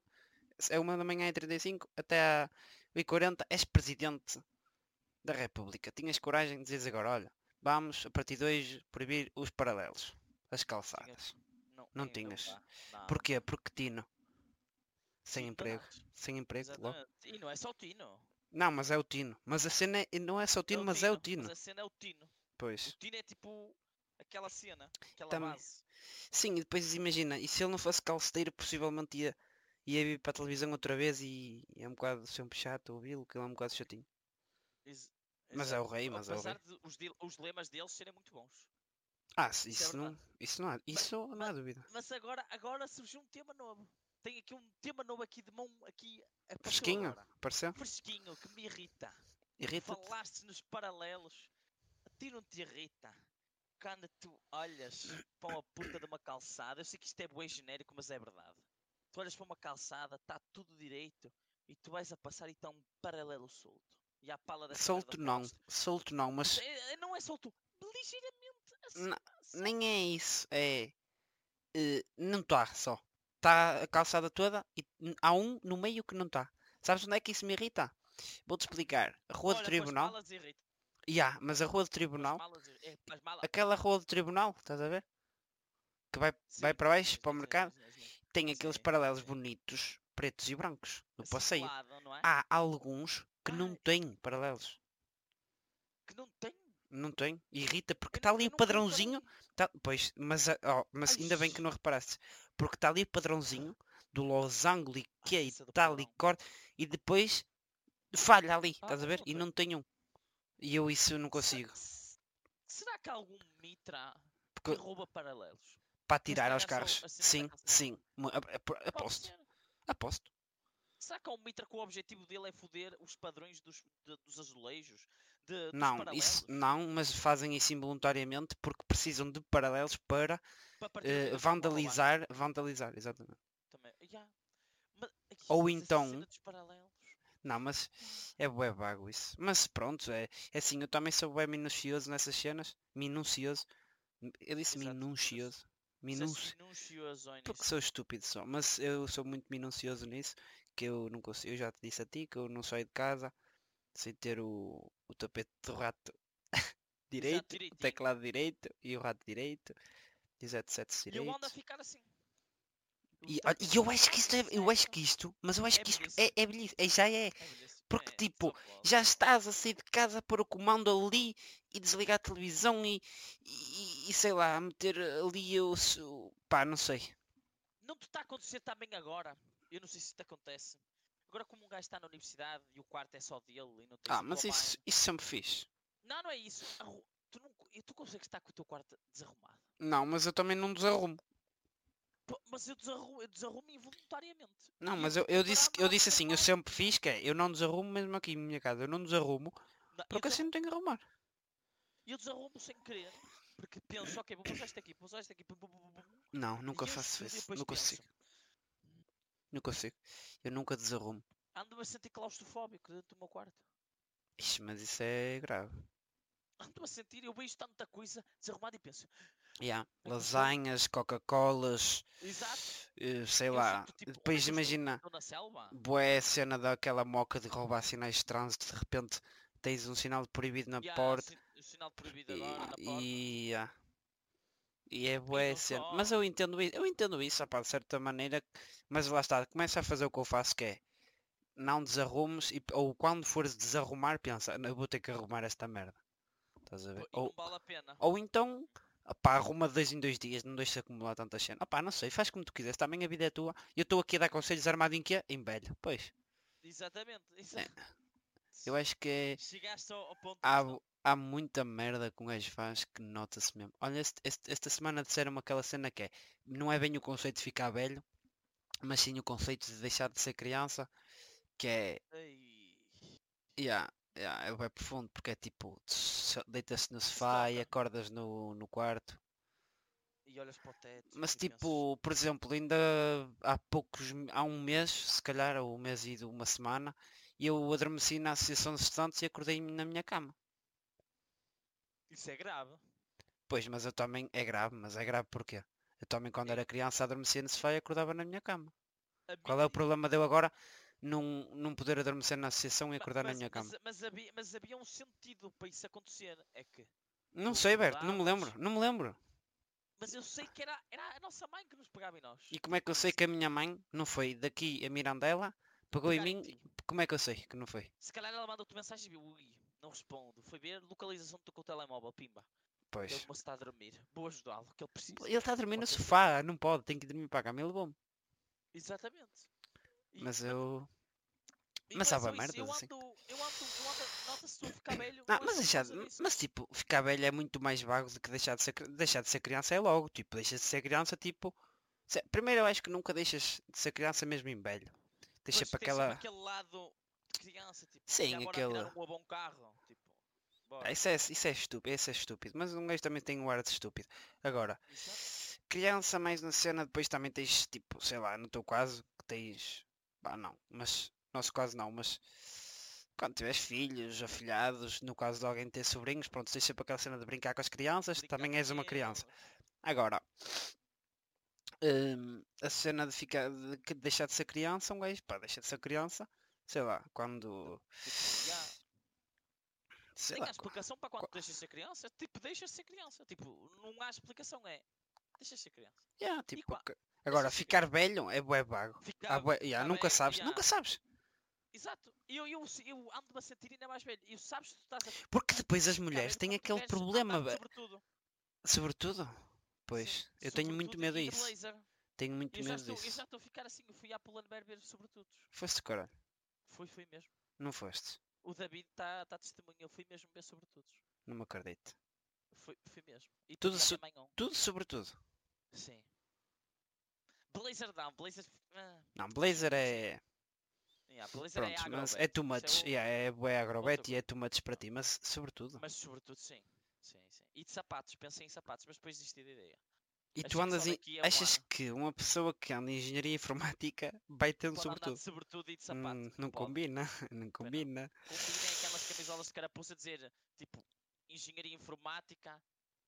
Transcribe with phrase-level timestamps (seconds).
[0.71, 2.51] é uma da manhã e 35, até à
[2.95, 4.41] 1h40, és presidente
[5.25, 5.91] da República.
[5.91, 10.15] Tinhas coragem de dizeres agora, olha, vamos a partir de hoje proibir os paralelos,
[10.51, 11.35] as calçadas.
[11.77, 12.55] Não, não tinhas.
[12.93, 13.41] não, Porquê?
[13.41, 14.07] Porque Tino,
[15.25, 16.97] sem Sim, emprego, sem emprego, logo.
[16.97, 17.37] Exatamente.
[17.37, 18.21] E não é só o Tino.
[18.53, 19.37] Não, mas é o Tino.
[19.45, 21.45] Mas a cena é, não é só o Tino, mas é o Tino.
[21.45, 22.25] Mas a cena é o Tino.
[22.25, 22.29] O
[22.59, 22.95] Pois.
[23.01, 23.75] Tino é tipo
[24.23, 25.51] aquela cena, aquela Também.
[25.51, 25.83] base.
[26.31, 29.37] Sim, e depois imagina, e se ele não fosse calceteiro, possivelmente ia,
[29.87, 33.37] ia vir para a televisão outra vez e é um bocado sempre chato ouvi-lo, que
[33.37, 34.05] ele é um bocado chatinho.
[34.87, 35.11] Ex-
[35.55, 36.61] Mas é o rei, mas é o Apesar rei.
[36.77, 38.69] de os, dil- os lemas deles serem muito bons.
[39.37, 41.85] Ah, se- Isso é isso não, isso não há, isso não há dúvida.
[41.93, 43.87] Mas agora, agora surgiu um tema novo.
[44.23, 46.23] Tem aqui um tema novo aqui de mão aqui.
[46.45, 47.27] apareceu Fresquinho, agora.
[47.41, 47.73] pareceu?
[47.73, 49.13] Fresquinho, que me irrita.
[49.59, 50.05] Irrita-te?
[50.07, 51.49] Falaste nos paralelos.
[52.07, 53.13] A ti não te irrita.
[53.83, 55.09] Quando tu olhas
[55.41, 58.19] para uma puta de uma calçada, eu sei que isto é bué genérico, mas é
[58.19, 58.57] verdade.
[59.11, 61.33] Tu olhas para uma calçada, está tudo direito,
[61.69, 63.83] e tu vais a passar e está um paralelo solto.
[64.23, 65.59] E a pala dessa Solto não, posta.
[65.69, 69.09] solto não, mas É- é- não é solto, ligeiramente assim.
[69.09, 69.63] Não, assim.
[69.63, 70.93] nem é isso, é...
[71.75, 72.97] eh, não está só.
[73.37, 74.85] Está a calçada toda e
[75.21, 76.49] há um no meio que não está.
[76.81, 77.93] Sabes onde é que isso me irrita?
[78.47, 79.19] Vou-te explicar.
[79.29, 80.13] A rua Olha, do tribunal...
[81.09, 82.39] Ya, mas a rua do tribunal...
[82.39, 85.05] malas é, malas- Aquela rua do tribunal, estás a ver?
[86.13, 87.73] Que vai, vai sim, para baixo, sim, para o mercado.
[87.91, 88.09] sim.
[88.33, 91.71] Tem aqueles paralelos bonitos, pretos e brancos, no Assim passeio.
[92.05, 92.21] não é?
[92.23, 93.79] Há alguns que não Ai.
[93.85, 94.79] têm paralelos.
[96.07, 96.55] Que não tem.
[96.91, 97.41] Não tem.
[97.51, 99.23] Irrita porque está ali o padrãozinho.
[99.57, 102.19] Tá, pois, mas, ó, mas Ai, ainda bem que não reparaste.
[102.57, 103.77] Porque está ali o padrãozinho
[104.13, 106.45] do losango e que e tal e corta
[106.79, 107.45] e depois
[108.15, 109.21] falha ali, Ah, estás a ver?
[109.21, 109.83] não E não tem um.
[110.63, 111.71] E eu isso não consigo.
[111.75, 112.19] se-
[112.69, 114.15] Será que há algum mitra
[114.55, 115.79] Porque que rouba paralelos?
[116.07, 117.03] para tirar aos carros.
[117.05, 117.99] a cena da Sim, sim.
[118.87, 119.31] Aposto.
[119.87, 120.31] Aposto.
[120.99, 124.17] Será que há um mitra que o objetivo dele é foder os padrões dos, de-
[124.25, 125.07] dos azulejos?
[125.45, 130.41] De, Não, isso não, mas fazem isso involuntariamente porque precisam de paralelos para
[130.79, 130.89] Para
[131.33, 133.41] ar vandalizar, vandalizar, exatamente.
[133.73, 133.93] Também.
[134.13, 134.25] Ya.
[134.97, 135.11] Mas,
[135.49, 136.25] Ou então-.
[137.43, 137.91] Não, mas
[138.39, 139.35] é bué vago isso.
[139.39, 142.77] Mas pronto, é, é assim, eu também sou bué minucioso nessas cenas.
[142.95, 143.67] Minucioso.
[144.41, 145.67] Eu disse Exato, minucioso.
[146.03, 148.45] Minucioso Porque sou estúpido só.
[148.47, 150.35] Mas eu sou muito minucioso nisso.
[150.75, 151.53] Que eu não consigo.
[151.53, 153.33] Eu já te disse a ti que eu não saio de casa
[153.95, 156.13] sem ter o, o tapete do rato
[157.11, 157.79] direito, o direitinho.
[157.79, 159.75] teclado direito e o rato direito.
[160.41, 161.99] E os headsets E eu ando a ficar assim.
[163.27, 164.93] E, e eu acho que isto é, eu acho certo.
[164.93, 167.29] que isto, mas eu acho É que isto é, é é, já é.
[167.29, 167.33] É.
[167.89, 171.37] Porque, É, tipo, já estás a sair de casa a pôr o comando ali
[171.75, 173.01] e desligar a televisão e,
[173.45, 175.75] e, e sei lá, meter ali o.
[176.49, 177.03] pá, não sei.
[177.83, 179.37] Não te está a acontecer também agora?
[179.71, 180.77] Eu não sei se te acontece.
[181.29, 183.97] Agora como um gajo está na universidade e o quarto é só dele e não
[183.97, 185.67] tem Ah, mas isso, isso sempre fiz.
[186.05, 186.65] Não, não é isso.
[187.31, 189.59] Tu, não, e tu consegues estar com o teu quarto desarrumado.
[189.79, 191.17] Não, mas eu também não desarrumo.
[192.51, 194.73] Mas eu desarrumo, eu desarrumo involuntariamente.
[194.81, 197.51] Não, mas eu eu, disse, eu disse assim, eu sempre fiz que é, eu não
[197.51, 199.53] desarrumo mesmo aqui em minha casa, eu não desarrumo
[199.97, 201.01] Não, porque assim não tenho que arrumar.
[202.07, 203.13] eu desarrumo sem querer.
[203.57, 205.45] Porque penso, ok, vou usar isto aqui, vou usar isto aqui.
[206.33, 208.05] Não, nunca faço isso, não penso, consigo,
[209.53, 209.97] não consigo.
[210.43, 211.23] Eu nunca desarrumo.
[211.55, 213.55] Ando-me a sentir claustrofóbico dentro do meu quarto.
[214.39, 215.71] Ixi, mas isso é grave.
[216.59, 219.07] Ando-me a sentir, eu vejo tanta coisa desarrumada e penso,
[219.63, 219.87] Yeah.
[220.05, 222.05] É eu Lasanhas, Coca-Colas,
[223.01, 223.81] eh, sei eu lá.
[223.87, 225.01] sinto, tipo, é Depois imagina,
[225.71, 229.21] boé cena daquela moca de roubar sinais de trânsito, de repente
[229.61, 232.81] tens um sinal de proibido na Ya, porta o sinal proibido e, na porta.
[232.81, 233.73] e, yeah.
[234.91, 235.85] E é boé cena.
[235.95, 238.43] Mas eu entendo isso, eu entendo isso, opá, de certa maneira,
[238.91, 240.81] mas lá está, começa a fazer o que eu faço que é
[241.55, 245.69] não desarrumes e, ou quando fores desarrumar pensa, "Não, eu vou ter que arrumar esta
[245.69, 245.95] merda.
[246.65, 247.07] Estás a ver?
[247.13, 247.59] Ou, vale
[247.99, 248.67] ou então,
[249.05, 251.59] opá, arruma de dois em dois dias, não deixa acumular tanta cena.
[251.63, 253.55] Opá, não sei, faz como tu quiseres, também a vida é tua.
[253.77, 255.23] Eu estou aqui a dar conselhos armado em quê?
[255.29, 255.77] Em velho.
[255.81, 256.13] Pois,
[256.63, 257.23] Exatamente.
[257.37, 257.57] Isso...
[258.67, 260.63] eu acho que é, Chegaste ao, ponto há,
[261.05, 263.73] há muita merda com as fãs que nota-se mesmo.
[263.81, 266.11] Olha, este- este- esta semana disseram-me aquela cena que é,
[266.47, 268.03] não é bem o conceito de ficar velho,
[268.83, 270.89] mas sim o conceito de deixar de ser criança,
[271.59, 272.77] que é, Ei,
[273.59, 275.81] yeah, yeah, é bem profundo, porque é tipo,
[276.49, 279.19] deitas-te no sofá e acordas no, no quarto.
[280.27, 281.11] E olhas para o teto.
[281.15, 282.75] Mas pensas, tipo, por exemplo, ainda
[283.43, 286.95] há poucos, há um mês, se calhar, ou um mês e de uma semana,
[287.39, 290.35] eu adormeci na Associação de Estudantes e acordei na minha cama.
[292.11, 292.79] Isso é grave.
[293.49, 295.63] Pois, mas eu também, é grave, mas é grave porquê?
[296.01, 296.53] Eu também quando É.
[296.53, 298.73] era criança adormecia no sofá e acordava na minha cama.
[299.29, 300.53] A Qual é o problema de eu agora
[301.03, 303.81] não, não poder adormecer na associação e acordar na mas, minha mas- cama?
[303.85, 306.39] Mas, havia, mas havia um sentido para isso acontecer.
[306.55, 306.87] É que.
[307.35, 309.17] Não sei, Berto, não me lembro, não me lembro.
[309.99, 312.41] Mas eu sei que era, era a nossa mãe que nos pegava em nós.
[312.51, 315.55] E como é que eu sei que a minha mãe não foi daqui a Mirandela,
[315.91, 317.91] pegou em Pegar em mim, como é que eu sei que não foi?
[317.99, 319.49] Se calhar ela mandou-te mensagem e viu, ui,
[319.81, 320.43] não respondo.
[320.43, 322.45] Foi ver localização do teu telemóvel, pimba.
[322.91, 323.11] Pois.
[323.11, 323.99] Ele moço está a dormir.
[324.13, 325.17] Vou ajudá-lo, que ele precisa.
[325.25, 327.69] Ele está a dormir no sofá, não pode, tem que dormir para a cama, ele
[327.69, 327.95] levou-me.
[328.75, 329.52] Exatamente.
[330.15, 330.87] Mas eu,
[331.95, 332.87] Mas sabe a merdas, eu assim.
[332.87, 335.25] ando, eu ando, eu ando, nota-se a ficar velho.
[335.29, 335.85] Ah, mas deixar,
[336.21, 339.29] mas tipo, ficar velho é muito mais vago do que deixar de ser, deixar de
[339.29, 341.55] ser criança é logo, tipo, deixas de ser criança, tipo,
[342.07, 344.91] se- primeiro eu acho que nunca deixas de ser criança mesmo em velho.
[345.45, 346.93] Deixa Pois, para aquela, aquele lado
[347.33, 350.01] de criança, tipo, Sim, aquele- um bom carro, tipo.
[350.85, 353.51] Ah, isso é, isso é estúpido, isso é estúpido, mas um gajo também tem um
[353.51, 354.09] ar de estúpido.
[354.43, 355.61] Agora, Exato.
[355.69, 359.85] criança mais na cena, depois também tens, tipo, sei lá, no teu caso, que tens,
[360.23, 362.21] bah, não, mas, no nosso caso não, mas
[363.17, 367.19] quando tiveres filhos, afilhados, no caso de alguém ter sobrinhos, pronto, tens sempre aquela cena
[367.19, 369.27] de brincar com as crianças, Brincar também és uma criança.
[369.83, 370.23] Agora,
[371.83, 375.67] hum, a cena de ficar, de deixar de ser criança, um gajo, pá, deixa de
[375.67, 376.29] ser criança,
[376.67, 378.11] sei lá, quando, Tipo,
[380.15, 382.85] sei tem lá, a explicação para quando deixas de ser criança, tipo, deixas de ser
[382.85, 384.83] criança, tipo, não há explicação, é,
[385.39, 385.97] deixas de ser criança.
[386.21, 388.99] yeah, tipo, que- agora, ser ficar velho é bué vago.
[389.05, 390.45] Ficar, Ah, bué- yeah, nunca velho, sabes, já.
[390.45, 391.01] nunca sabes.
[391.75, 395.09] Exato, eu, eu, eu ando-me a sentir ainda mais velho, e sabes que tu estás
[395.09, 398.03] a Porque depois as mulheres têm aquele queres problema, andar sobretudo.
[398.65, 399.29] sobretudo.
[399.87, 401.45] Pois, Sim, eu tenho muito sobretudo medo disso.
[401.45, 401.77] blazer.
[402.17, 403.17] Tenho muito Eu medo estou, eu disso.
[403.17, 405.33] já estou a ficar assim, eu fui à Pull&Bear ver sobretudos.
[405.51, 406.11] Foste caralho,
[406.69, 407.31] Foi, foi mesmo.
[407.59, 408.21] não foste.
[408.45, 411.03] O David está tá testemunha, eu fui mesmo ver sobretudos.
[411.27, 411.95] Não me acredito.
[412.65, 413.31] Foi, mesmo.
[413.49, 414.29] E Tudo so- um.
[414.37, 415.09] Tudo sobretudo.
[415.75, 416.01] Sim.
[417.55, 418.45] Blazer down, Blazer...
[418.75, 420.21] ah, Não, Blazer é.
[421.11, 422.25] yeah, Blazer é Pronto, mas agrobet.
[422.25, 422.83] é too Isso much.
[422.85, 423.09] o- Yeah,
[423.51, 425.79] é agrobet e é too much para ti, mas sobretudo.
[425.81, 426.61] Mas sobretudo sim.
[427.01, 427.43] Sim, sim.
[427.57, 429.79] E de sapatos, pensei em sapatos, mas depois desisti da ideia.
[430.35, 430.93] E achei tu andas em.
[430.93, 435.17] um Achas que uma pessoa que anda em engenharia informática vai tendo Pode sobretudo?
[435.19, 436.17] sobretudo e de sapato.
[436.17, 436.67] Hum, não pode.
[436.67, 438.11] combina, não combina.
[438.29, 440.83] Combinem aquelas camisolas de carapuça a dizer, tipo,
[441.35, 442.61] engenharia informática,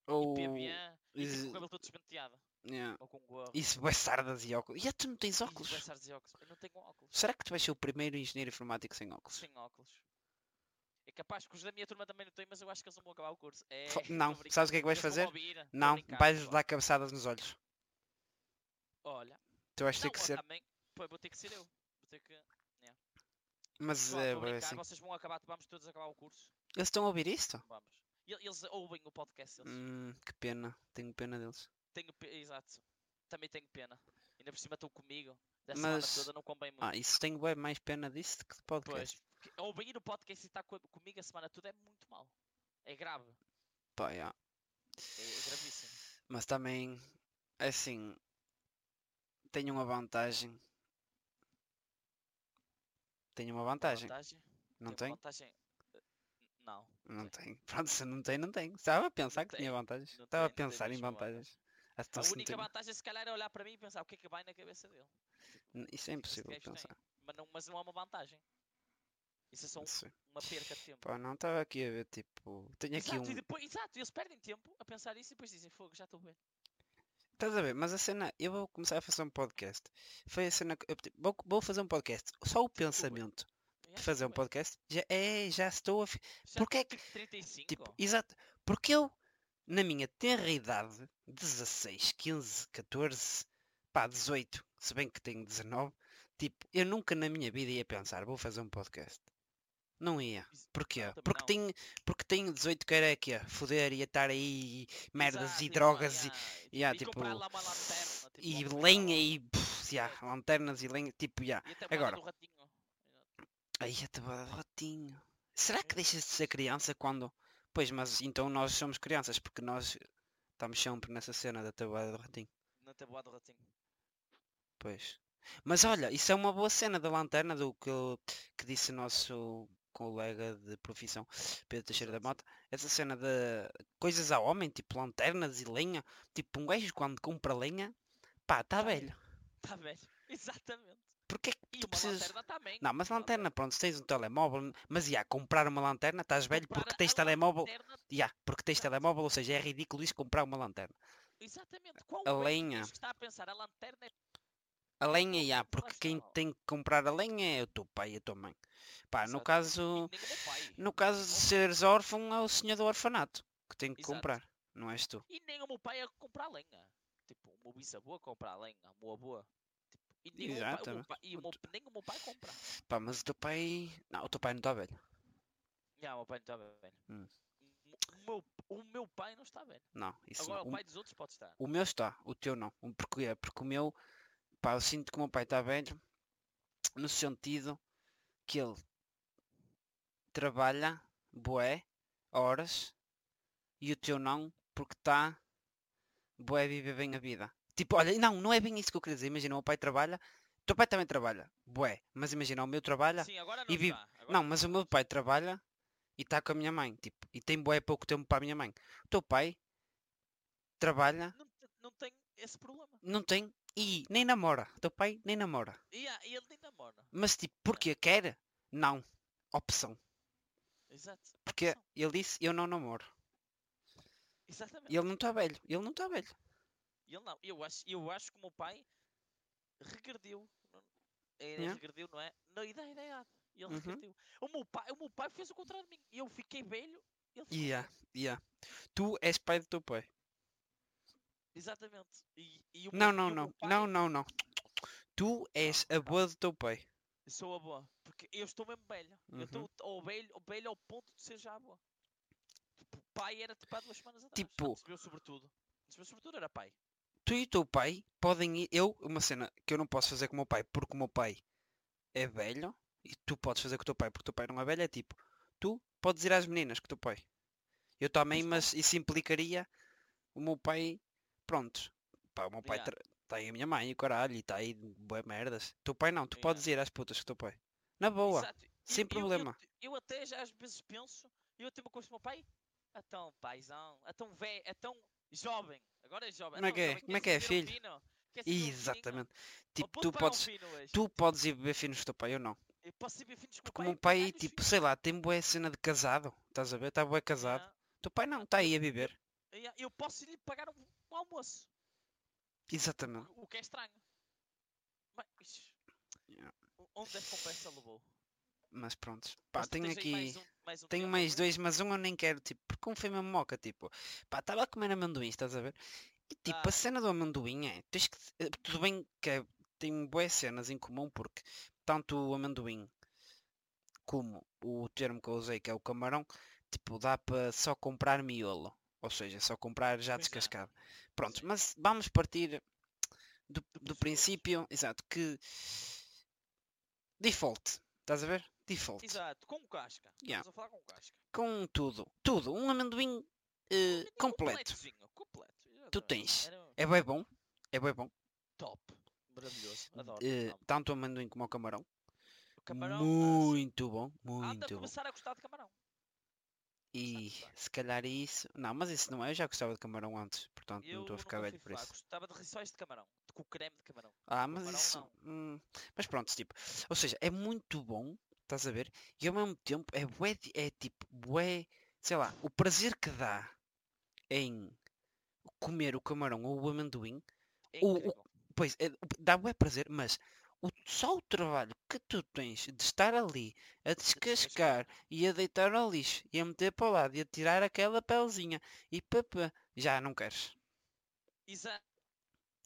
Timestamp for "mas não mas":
67.25-67.69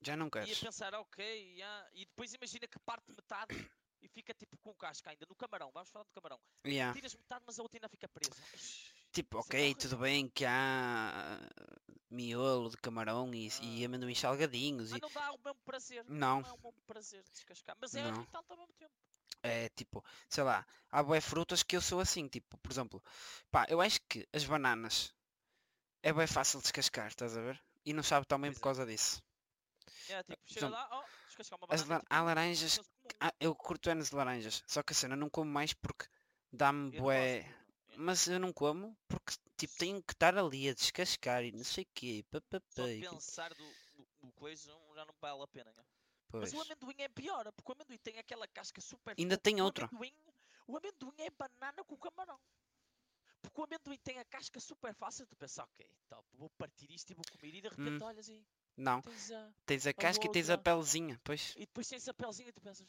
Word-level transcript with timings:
Já 0.02 0.16
não 0.16 0.30
E 0.42 0.52
a 0.52 0.56
queres. 0.56 0.58
pensar, 0.58 0.94
ok, 0.94 1.24
yeah. 1.56 1.88
e 1.92 2.06
depois 2.06 2.32
imagina 2.34 2.66
que 2.68 2.78
parte 2.80 3.10
metade 3.10 3.52
e 4.02 4.08
fica 4.08 4.32
tipo 4.34 4.56
com 4.58 4.74
casca 4.74 5.10
ainda 5.10 5.26
no 5.28 5.34
camarão. 5.34 5.70
Vamos 5.72 5.88
falar 5.90 6.04
do 6.04 6.12
camarão. 6.12 6.40
Yeah. 6.66 6.94
Tiras 6.94 7.14
metade, 7.14 7.42
mas 7.46 7.58
a 7.58 7.62
outra 7.62 7.78
ainda 7.78 7.88
fica 7.88 8.08
presa. 8.08 8.30
Tipo, 9.12 9.38
Isso 9.38 9.46
é 9.46 9.48
ok, 9.48 9.74
tudo 9.74 9.96
bem 9.98 10.28
que 10.28 10.44
há 10.44 11.40
miolo 12.10 12.70
de 12.70 12.76
camarão 12.76 13.32
e, 13.34 13.48
e 13.62 13.82
Ah. 13.82 13.86
amendoins 13.86 14.18
salgadinhos 14.18 14.90
Mas 14.90 14.98
e 14.98 15.02
não 15.02 15.10
dá 15.10 15.32
o 15.32 15.38
mesmo 15.38 15.60
prazer. 15.64 16.04
Não. 16.08 16.40
é 16.40 16.52
o 16.52 16.56
mesmo 16.58 16.82
prazer 16.86 17.22
de 17.22 17.30
descascar. 17.30 17.76
Mas 17.80 17.94
é 17.94 18.02
Não. 18.02 18.14
irritante 18.16 18.46
ao 18.50 18.56
mesmo 18.56 18.72
tempo. 18.74 18.92
é 19.42 19.68
tipo, 19.70 20.04
sei 20.28 20.42
lá, 20.44 20.66
há 20.90 21.02
bué 21.02 21.20
frutas 21.20 21.62
que 21.62 21.76
eu 21.76 21.80
sou 21.80 22.00
assim, 22.00 22.26
tipo, 22.28 22.58
por 22.58 22.72
exemplo, 22.72 23.02
pá, 23.50 23.66
eu 23.68 23.80
acho 23.80 24.00
que 24.08 24.26
as 24.32 24.44
bananas 24.44 25.14
é 26.02 26.12
bem 26.12 26.26
fácil 26.26 26.60
descascar, 26.60 27.06
estás 27.08 27.36
a 27.36 27.40
ver? 27.40 27.62
E 27.84 27.92
não 27.92 28.02
sabe 28.02 28.26
também 28.26 28.50
Pois 28.50 28.58
por 28.58 28.62
é. 28.62 28.68
causa 28.68 28.86
disso. 28.86 29.22
É 30.08 30.22
tipo, 30.22 30.42
chega 30.44 30.68
lá, 30.68 30.88
ó, 30.90 31.04
descascar 31.38 31.58
uma 31.58 31.66
As 31.68 31.82
banana. 31.82 31.94
la- 31.94 32.00
tipo, 32.00 32.14
há 32.14 32.22
laranjas, 32.22 32.80
ah, 33.20 33.32
eu 33.40 33.54
curto 33.54 33.90
anos 33.90 34.10
de 34.10 34.16
laranjas, 34.16 34.62
só 34.66 34.82
que 34.82 34.92
a 34.92 34.96
cena 34.96 35.16
não 35.16 35.30
como 35.30 35.50
mais 35.50 35.72
porque 35.72 36.06
dá-me 36.52 36.90
bué, 36.90 37.44
mas 37.96 38.26
eu 38.26 38.38
não 38.40 38.52
como 38.52 38.96
porque 39.06 39.34
tipo 39.56 39.74
tenho 39.78 40.02
que 40.02 40.12
estar 40.12 40.36
ali 40.36 40.68
a 40.68 40.74
descascar 40.74 41.44
e 41.44 41.52
não 41.52 41.64
sei 41.64 41.84
o 41.84 41.88
quê, 41.94 42.24
Só 42.68 42.82
papapá, 42.82 42.88
e 42.88 43.00
tipo, 43.02 43.14
pensar 43.14 43.54
do, 43.54 43.64
do, 43.96 44.32
coisa 44.32 44.72
já 44.94 45.04
não 45.04 45.14
vale 45.20 45.42
a 45.42 45.46
pena. 45.48 45.72
né? 45.72 45.84
pois. 46.30 46.52
Mas 46.52 46.54
o 46.54 46.60
amendoim 46.60 46.94
é 46.98 47.08
pior, 47.08 47.52
porque 47.52 47.72
o 47.72 47.74
amendoim 47.74 47.98
tem 47.98 48.18
aquela 48.18 48.46
casca 48.48 48.80
super 48.80 49.14
Ainda 49.18 49.36
tem 49.36 49.60
O 49.60 49.64
outra. 49.64 49.86
amendoim, 49.86 50.14
o 50.66 50.76
amendoim 50.76 51.14
é 51.18 51.30
banana 51.30 51.84
com 51.84 51.96
camarão. 51.96 52.38
Porque 53.42 53.60
o 53.60 53.64
amendoim 53.64 53.98
tem 53.98 54.18
a 54.18 54.24
casca 54.24 54.60
super 54.60 54.94
fácil 54.94 55.26
de 55.26 55.34
pensar, 55.36 55.64
ok, 55.64 55.90
top, 56.08 56.26
vou 56.36 56.50
partir 56.50 56.90
isto 56.90 57.10
e 57.10 57.14
vou 57.14 57.24
comer 57.30 57.54
e 57.54 57.60
de 57.60 57.68
repente 57.68 58.02
Hum. 58.02 58.06
olhas 58.06 58.28
e 58.28 58.44
Não, 58.78 59.02
tens 59.02 59.30
a... 59.32 59.50
tens 59.66 59.86
a 59.86 59.92
casca 59.92 60.26
e 60.26 60.30
tens 60.30 60.48
a 60.48 60.54
outra. 60.54 60.72
pelezinha, 60.72 61.20
pois. 61.24 61.52
E 61.56 61.60
depois 61.60 61.88
tens 61.88 62.08
a 62.08 62.14
pelzinha 62.14 62.48
e 62.48 62.52
tu 62.52 62.60
pensas... 62.60 62.86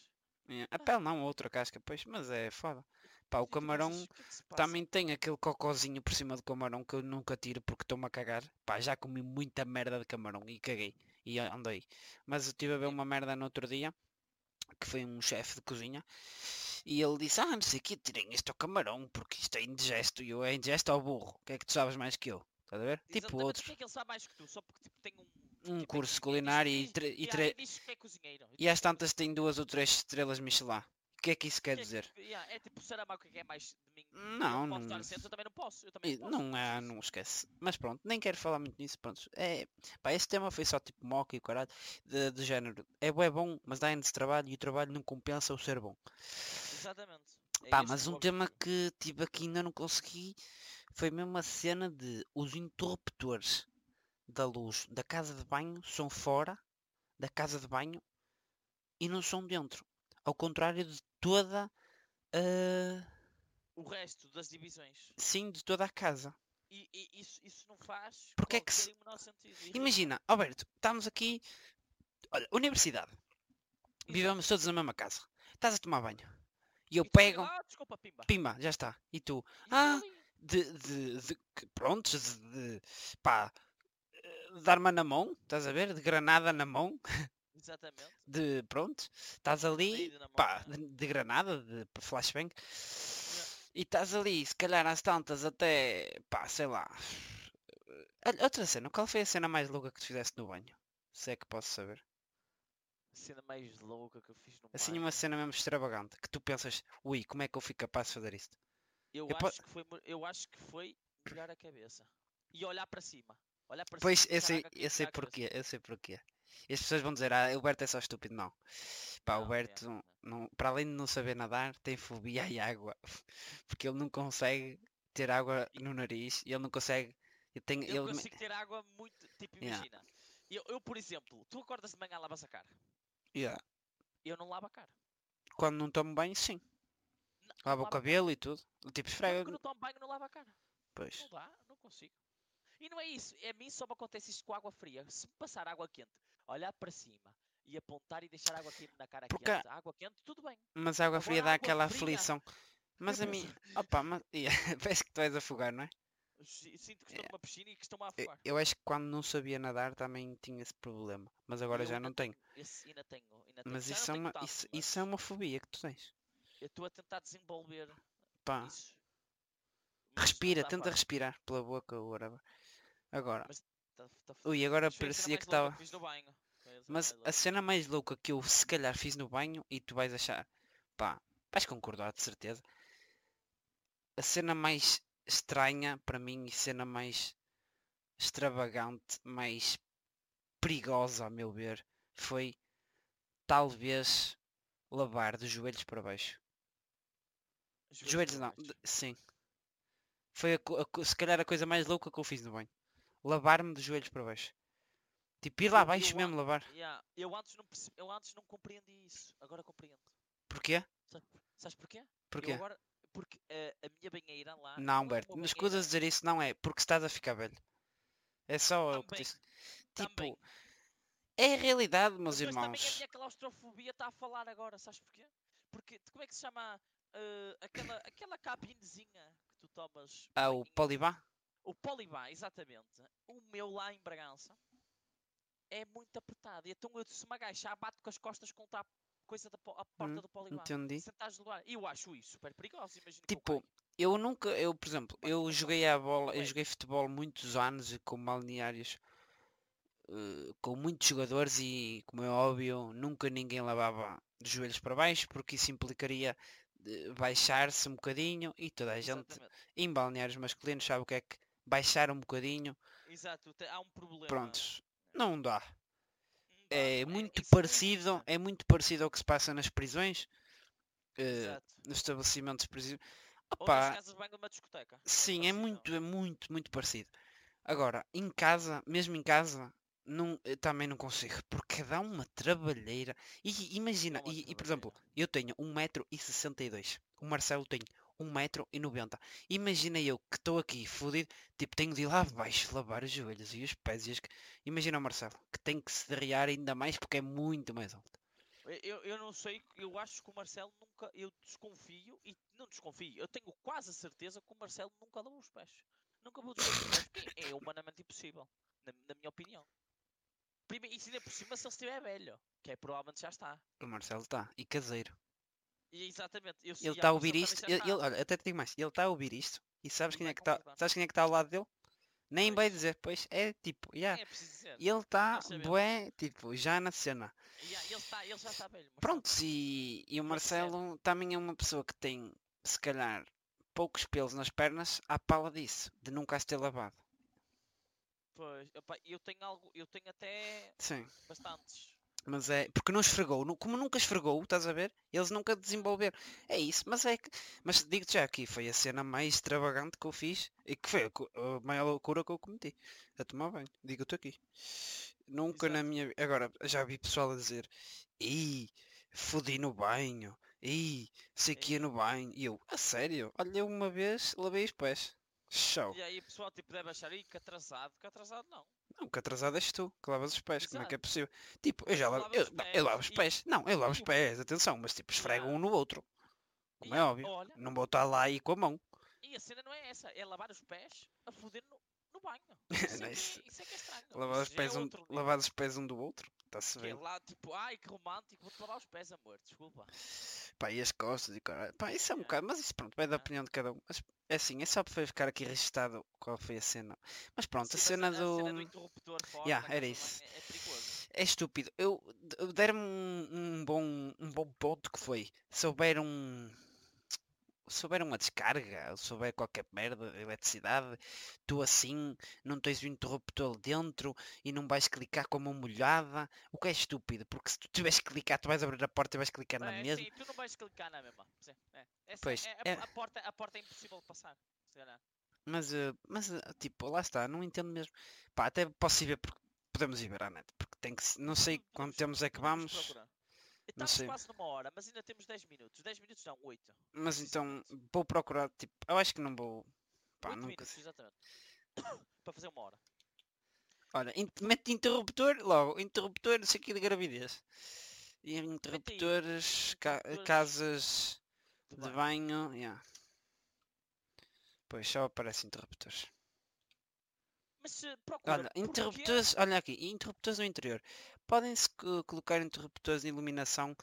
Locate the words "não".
1.00-1.24, 17.46-17.62, 34.38-34.65, 34.65-34.78, 35.43-35.51, 36.32-36.55, 36.80-36.97, 44.93-45.01, 49.61-49.72, 59.09-59.21, 67.67-67.77, 118.34-118.51, 119.45-119.45, 119.86-120.03, 120.24-120.49, 120.91-121.05, 123.97-124.09, 126.63-126.70, 134.38-134.49, 135.78-135.91, 137.45-137.55, 139.51-139.59, 139.99-140.07, 141.22-141.30, 141.67-141.76, 142.89-142.99, 155.71-155.84, 159.05-159.21, 161.99-162.13, 198.39-198.53, 207.55-207.63, 208.34-208.43, 214.80-215.03, 215.39-215.45, 216.26-216.41, 265.13-265.41, 266.70-266.82, 267.05-267.05, 280.05-280.39, 280.88-280.97, 299.17-299.34, 302.57-302.67, 342.91-342.99, 368.49-368.65, 369.00-369.08, 372.52-372.66, 373.45-373.64, 377.58-377.74, 379.64-379.74, 412.43-412.59, 414.51-414.67, 420.28-420.34, 427.28-427.43, 431.22-431.36, 436.26-436.38, 439.22-439.36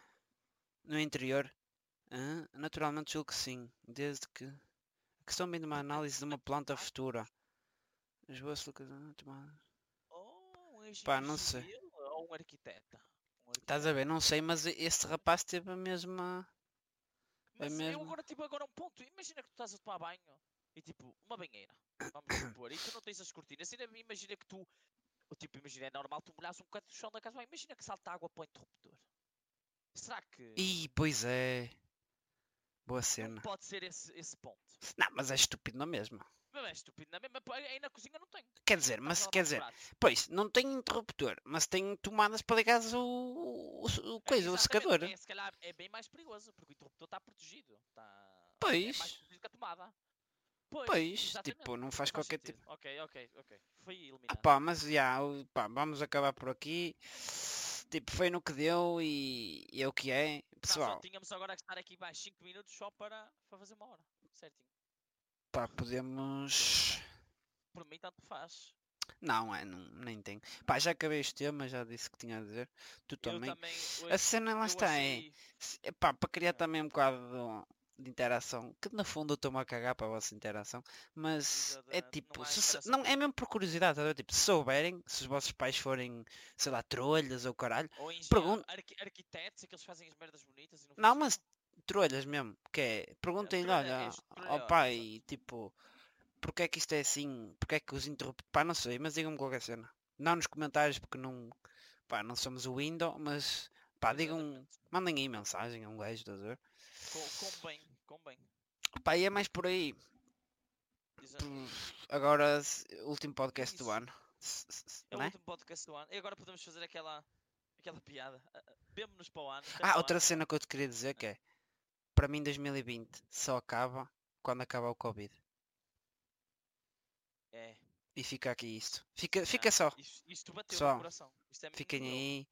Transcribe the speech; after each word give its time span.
no 0.84 0.98
interior? 0.98 1.50
Naturalmente 2.52 3.12
julgo 3.12 3.28
que 3.28 3.34
sim, 3.34 3.70
desde 3.86 4.26
que... 4.28 4.44
A 4.44 5.24
questão 5.26 5.50
bem 5.50 5.58
de 5.60 5.66
uma 5.66 5.78
análise 5.78 6.18
de 6.18 6.24
uma 6.24 6.38
planta 6.38 6.76
futura. 6.76 7.26
As 8.28 8.40
boas. 8.40 8.66
Ou 10.10 10.78
um 10.78 10.84
engenheiro 10.84 11.04
Pá, 11.04 11.20
não 11.20 11.36
sei. 11.36 11.64
ou 11.92 12.28
um 12.28 12.34
arquiteta. 12.34 13.00
Um 13.46 13.52
Estás 13.52 13.86
a 13.86 13.92
ver? 13.92 14.06
Não 14.06 14.20
sei, 14.20 14.40
mas 14.40 14.66
esse 14.66 15.06
rapaz 15.06 15.44
teve 15.44 15.70
a 15.70 15.76
mesma... 15.76 16.48
Mas 17.58 17.72
eu 17.72 17.78
mesmo. 17.78 18.02
agora 18.02 18.22
tipo 18.22 18.42
agora 18.42 18.64
um 18.64 18.68
ponto. 18.68 19.02
Imagina 19.02 19.42
que 19.42 19.48
tu 19.48 19.52
estás 19.52 19.74
a 19.74 19.78
tomar 19.78 19.98
banho 19.98 20.20
e 20.74 20.82
tipo, 20.82 21.16
uma 21.26 21.36
banheira. 21.36 21.74
Vamos 22.12 22.36
supor, 22.40 22.72
e 22.72 22.78
tu 22.78 22.92
não 22.92 23.00
tens 23.00 23.20
as 23.20 23.32
cortinas. 23.32 23.72
Ainda 23.72 23.84
imagina 23.98 24.36
que 24.36 24.46
tu. 24.46 24.66
Tipo, 25.38 25.58
imagina, 25.58 25.86
é 25.86 25.90
normal 25.90 26.22
tu 26.22 26.32
molhas 26.36 26.60
um 26.60 26.64
bocado 26.64 26.86
do 26.86 26.94
chão 26.94 27.10
da 27.10 27.20
casa. 27.20 27.42
Imagina 27.42 27.74
que 27.74 27.84
salta 27.84 28.12
água 28.12 28.28
para 28.30 28.40
o 28.42 28.44
interruptor. 28.44 28.92
Será 29.94 30.20
que 30.22 30.54
Ih, 30.56 30.88
pois 30.90 31.24
é. 31.24 31.70
Boa 32.86 33.00
não 33.00 33.02
cena. 33.02 33.40
pode 33.40 33.64
ser 33.64 33.82
esse, 33.82 34.12
esse 34.12 34.36
ponto? 34.36 34.60
Não, 34.96 35.08
mas 35.12 35.30
é 35.30 35.34
estúpido 35.34 35.76
na 35.78 35.86
mesma. 35.86 36.24
Mas 36.52 36.64
é 36.66 36.72
estúpido, 36.72 37.10
na 37.10 37.18
mesma. 37.18 37.42
Aí 37.52 37.80
na 37.80 37.90
cozinha 37.90 38.18
não 38.18 38.26
tem. 38.28 38.44
Quer 38.64 38.78
dizer, 38.78 39.00
mas 39.00 39.26
quer 39.26 39.42
dizer, 39.42 39.58
pratos. 39.58 39.90
pois, 39.98 40.28
não 40.28 40.48
tem 40.48 40.72
interruptor, 40.72 41.36
mas 41.44 41.66
tem 41.66 41.96
tomadas 41.96 42.40
para 42.42 42.56
ligar 42.56 42.80
o, 42.94 42.98
o, 42.98 43.84
o 43.84 44.16
É, 44.18 44.20
coisa, 44.20 44.50
o 44.50 44.54
exatamente, 44.54 44.60
secador. 44.62 45.02
É, 45.02 45.16
se 45.16 45.26
calhar 45.26 45.52
é 45.60 45.72
bem 45.72 45.88
mais 45.88 46.06
perigoso, 46.08 46.52
porque 46.54 46.72
o 46.72 46.74
interruptor 46.74 47.06
está 47.06 47.20
protegido. 47.20 47.78
Tá... 47.94 48.02
É 48.02 48.56
Pois. 48.60 48.98
mais 48.98 49.12
protegido 49.12 49.40
que 49.40 49.46
a 49.46 49.50
tomada. 49.50 49.94
Pois, 50.84 51.32
Pois, 51.32 51.44
tipo, 51.44 51.76
não 51.76 51.90
faz 51.90 52.10
qualquer 52.10 52.38
sentido. 52.38 52.56
tipo. 52.58 52.72
Ok, 52.72 53.00
ok, 53.00 53.30
ok. 53.36 53.58
Foi 53.84 53.94
Ah, 53.94 53.98
eliminado. 53.98 54.36
pá, 54.42 54.60
mas 54.60 54.80
já, 54.82 55.18
pá, 55.52 55.68
vamos 55.68 56.02
acabar 56.02 56.32
por 56.32 56.48
aqui. 56.48 56.94
Tipo, 57.90 58.10
foi 58.10 58.30
no 58.30 58.40
que 58.42 58.52
deu 58.52 58.98
e, 59.00 59.64
e 59.72 59.82
é 59.82 59.86
o 59.88 59.92
que 59.92 60.10
é. 60.10 60.36
Não, 60.36 60.60
Pessoal, 60.60 61.00
tínhamos 61.00 61.30
agora 61.30 61.54
que 61.54 61.62
estar 61.62 61.78
aqui 61.78 61.96
mais 62.00 62.18
5 62.18 62.42
minutos 62.42 62.72
só 62.76 62.90
para, 62.90 63.30
para 63.48 63.58
fazer 63.58 63.74
uma 63.74 63.86
hora. 63.86 64.02
Certinho. 64.32 64.66
pá, 65.52 65.68
podemos. 65.68 66.98
Por 67.72 67.86
mim, 67.86 67.98
tanto 67.98 68.20
faz. 68.26 68.74
Não, 69.20 69.54
é, 69.54 69.64
não, 69.64 69.78
nem 70.04 70.20
tenho. 70.20 70.40
Pá, 70.66 70.78
já 70.80 70.90
acabei 70.90 71.20
este 71.20 71.34
tema, 71.36 71.68
já 71.68 71.84
disse 71.84 72.10
que 72.10 72.18
tinha 72.18 72.38
a 72.38 72.40
dizer. 72.42 72.68
Tu 73.06 73.16
também. 73.16 73.54
também. 73.54 73.72
A 74.10 74.18
cena 74.18 74.54
lá 74.54 74.66
está, 74.66 74.86
é. 74.86 75.18
achei- 75.18 75.34
se- 75.58 75.78
epá, 75.84 76.12
para 76.12 76.28
criar 76.28 76.50
É. 76.50 76.52
também 76.52 76.82
um 76.82 76.88
bocado 76.88 77.66
de, 77.98 78.10
interação, 78.10 78.74
que 78.80 78.94
no 78.94 79.04
fundo 79.04 79.32
eu 79.32 79.36
estou-me 79.36 79.58
a 79.58 79.64
cagar 79.64 79.94
para 79.94 80.06
a 80.06 80.10
vossa 80.10 80.34
interação, 80.34 80.82
mas 81.14 81.78
é 81.90 82.00
não 82.00 82.10
tipo, 82.12 82.42
há 82.42 82.46
se 82.46 82.88
não, 82.88 83.04
é 83.04 83.16
mesmo 83.16 83.32
por 83.32 83.46
curiosidade, 83.48 84.00
ver? 84.00 84.14
tipo, 84.14 84.32
se 84.34 84.40
souberem, 84.40 85.02
se 85.06 85.22
os 85.22 85.26
vossos 85.26 85.52
pais 85.52 85.76
forem, 85.78 86.24
sei 86.56 86.72
lá, 86.72 86.82
trolhas 86.82 87.44
ou 87.44 87.54
caralho, 87.54 87.90
Ou 87.98 88.10
arqui- 88.68 88.96
arquitetos, 89.00 89.64
aqueles 89.64 89.80
que 89.82 89.86
fazem 89.86 90.08
as 90.08 90.14
merdas 90.18 90.42
bonitas 90.44 90.84
e 90.84 90.88
não 90.88 90.96
não, 90.96 91.14
mas 91.14 91.40
trolhas 91.86 92.24
mesmo, 92.24 92.56
que 92.72 92.80
é, 92.80 93.14
perguntem-lhe, 93.20 93.70
olha, 93.70 94.10
ao 94.36 94.58
exato. 94.58 94.68
pai, 94.68 95.22
tipo, 95.26 95.72
porque 96.40 96.62
é 96.64 96.68
que 96.68 96.78
isto 96.78 96.92
é 96.94 97.00
assim, 97.00 97.54
porque 97.60 97.76
é 97.76 97.80
que 97.80 97.94
os 97.94 98.06
interruptores, 98.06 98.48
pá, 98.52 98.64
não 98.64 98.74
sei, 98.74 98.98
mas 98.98 99.14
digam-me 99.14 99.36
qualquer 99.38 99.62
cena, 99.62 99.88
não 100.18 100.36
nos 100.36 100.46
comentários 100.46 100.98
porque 100.98 101.18
não, 101.18 101.50
pá, 102.08 102.22
não 102.22 102.36
somos 102.36 102.66
o 102.66 102.76
window, 102.76 103.18
mas, 103.18 103.70
pá, 104.00 104.12
digam, 104.12 104.66
mandem 104.90 105.16
aí 105.16 105.28
mensagem 105.28 105.84
a 105.84 105.88
um 105.88 105.96
gajo, 105.98 106.14
estás 106.20 106.40
a 106.40 106.44
ver? 106.48 106.58
Com, 107.12 107.66
bem, 107.68 107.80
com 108.06 108.18
bem. 108.24 108.38
Pá, 109.04 109.16
e 109.16 109.24
é 109.24 109.30
mais 109.30 109.48
por 109.48 109.66
aí. 109.66 109.94
Exa- 111.22 111.38
Pff, 111.38 112.06
Agora, 112.08 112.60
último 113.04 113.34
podcast 113.34 113.76
do 113.76 113.84
isso. 113.84 113.90
ano. 113.90 114.12
É 115.10 115.16
o 115.16 115.22
é? 115.22 115.24
último 115.26 115.42
podcast 115.44 115.86
do 115.86 115.96
ano. 115.96 116.12
E 116.12 116.18
agora 116.18 116.36
podemos 116.36 116.62
fazer 116.62 116.82
aquela, 116.82 117.24
aquela 117.78 118.00
piada. 118.00 118.42
Ah, 118.54 118.62
ah, 118.66 118.72
Vemo-nos 118.90 119.28
para 119.28 119.42
o 119.42 119.50
ano. 119.50 119.66
até 119.74 119.84
Ah, 119.86 119.94
o 119.94 119.98
outra 119.98 120.14
ano. 120.16 120.20
cena 120.20 120.46
que 120.46 120.54
eu 120.54 120.58
te 120.58 120.66
queria 120.66 120.88
dizer 120.88 121.14
que 121.14 121.26
é, 121.26 121.38
para 122.14 122.28
mim 122.28 122.42
2020 122.42 123.22
só 123.30 123.56
acaba 123.56 124.10
quando 124.42 124.62
acabar 124.62 124.88
o 124.88 124.94
Covid. 124.94 125.32
É. 127.52 127.74
E 128.14 128.22
fica 128.24 128.50
aqui 128.50 128.66
isto. 128.76 129.04
Fica, 129.14 129.44
fica 129.44 129.70
só. 129.70 129.92
Isto, 129.98 130.22
isto 130.26 130.52
bateu 130.52 130.78
Só. 130.78 130.92
no 130.92 130.98
coração. 130.98 131.30
É 131.62 131.70
Fiquem 131.70 132.02
aí. 132.02 132.48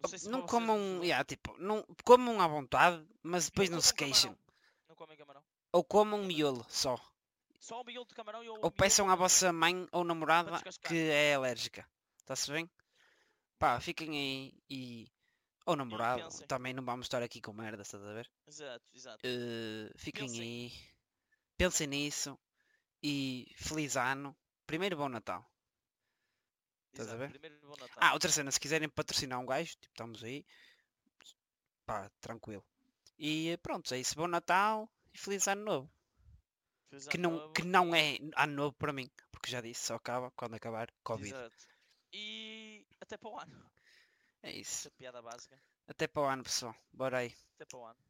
Não 0.00 0.08
sei 0.08 0.18
se 0.18 0.28
Não 0.28 0.40
vocês 0.40 0.50
comam, 0.50 0.96
vos- 0.98 1.04
yeah, 1.04 1.24
tipo, 1.24 1.56
não 1.58 1.82
comam 2.04 2.40
à 2.40 2.46
vontade, 2.46 3.04
mas 3.22 3.46
depois 3.46 3.68
não, 3.68 3.76
comam 3.78 3.82
se 3.82 3.94
queixem. 3.94 4.30
camarão. 4.30 4.38
Não 4.88 4.96
comem 4.96 5.16
camarão. 5.16 5.44
Ou 5.72 5.84
comam 5.84 6.24
miolo 6.24 6.64
só. 6.68 6.96
Só 7.60 7.80
o 7.80 7.84
miolo 7.84 8.06
de 8.06 8.14
camarão 8.14 8.42
e 8.44 8.48
Ou 8.48 8.56
miolo 8.56 8.70
peçam 8.70 9.10
à 9.10 9.16
vossa 9.16 9.52
mãe 9.52 9.86
ou 9.92 10.04
namorada 10.04 10.60
que 10.86 10.96
é 11.10 11.34
alérgica. 11.34 11.86
Está-se 12.20 12.50
bem? 12.52 12.70
Pá, 13.58 13.80
fiquem 13.80 14.10
aí 14.10 14.54
e... 14.70 15.08
Ou 15.66 15.76
namorado, 15.76 16.28
também 16.46 16.72
não 16.72 16.82
vamos 16.82 17.04
estar 17.06 17.22
aqui 17.22 17.42
com 17.42 17.52
merda, 17.52 17.82
estás 17.82 18.02
a 18.02 18.12
ver? 18.14 18.30
Exato, 18.46 18.84
exato. 18.94 19.18
Eh, 19.22 19.90
fiquem 19.96 20.26
Pensem. 20.26 20.40
aí, 20.42 20.72
pensem 21.58 21.86
nisso 21.88 22.38
e 23.02 23.52
feliz 23.56 23.94
ano. 23.96 24.34
Primeiro 24.66 24.96
bom 24.96 25.10
Natal. 25.10 25.44
Estás 26.98 27.12
a 27.12 27.16
ver? 27.16 27.40
Ah, 27.96 28.12
outra 28.12 28.28
cena, 28.28 28.50
se 28.50 28.58
quiserem 28.58 28.88
patrocinar 28.88 29.38
um 29.38 29.46
gajo, 29.46 29.70
tipo, 29.76 29.86
estamos 29.86 30.24
aí. 30.24 30.44
Pá, 31.86 32.10
tranquilo. 32.20 32.64
E 33.16 33.56
pronto, 33.62 33.94
é 33.94 33.98
isso. 33.98 34.16
Bom 34.16 34.26
Natal 34.26 34.90
e 35.14 35.18
Feliz 35.18 35.46
Ano 35.46 35.64
Novo. 35.64 35.90
Feliz 36.90 37.06
Que 37.06 37.16
ano 37.16 37.30
não, 37.30 37.38
novo 37.38 37.52
que 37.52 37.62
não 37.62 37.94
é 37.94 38.18
Ano 38.36 38.52
Novo 38.54 38.72
para 38.76 38.92
mim. 38.92 39.08
Porque 39.30 39.48
já 39.48 39.60
disse, 39.60 39.86
só 39.86 39.94
acaba 39.94 40.32
quando 40.32 40.54
acabar 40.54 40.92
Covid. 41.04 41.32
Exato. 41.32 41.68
E 42.12 42.84
até 43.00 43.16
para 43.16 43.30
o 43.30 43.38
ano. 43.38 43.70
É 44.42 44.50
isso. 44.50 44.88
Essa 44.88 44.90
piada 44.90 45.22
básica. 45.22 45.56
Até 45.86 46.08
para 46.08 46.22
o 46.22 46.26
ano, 46.26 46.42
pessoal. 46.42 46.74
Bora 46.92 47.18
aí. 47.18 47.32
Até 47.54 47.64
para 47.64 47.78
o 47.78 47.84
ano. 47.84 48.07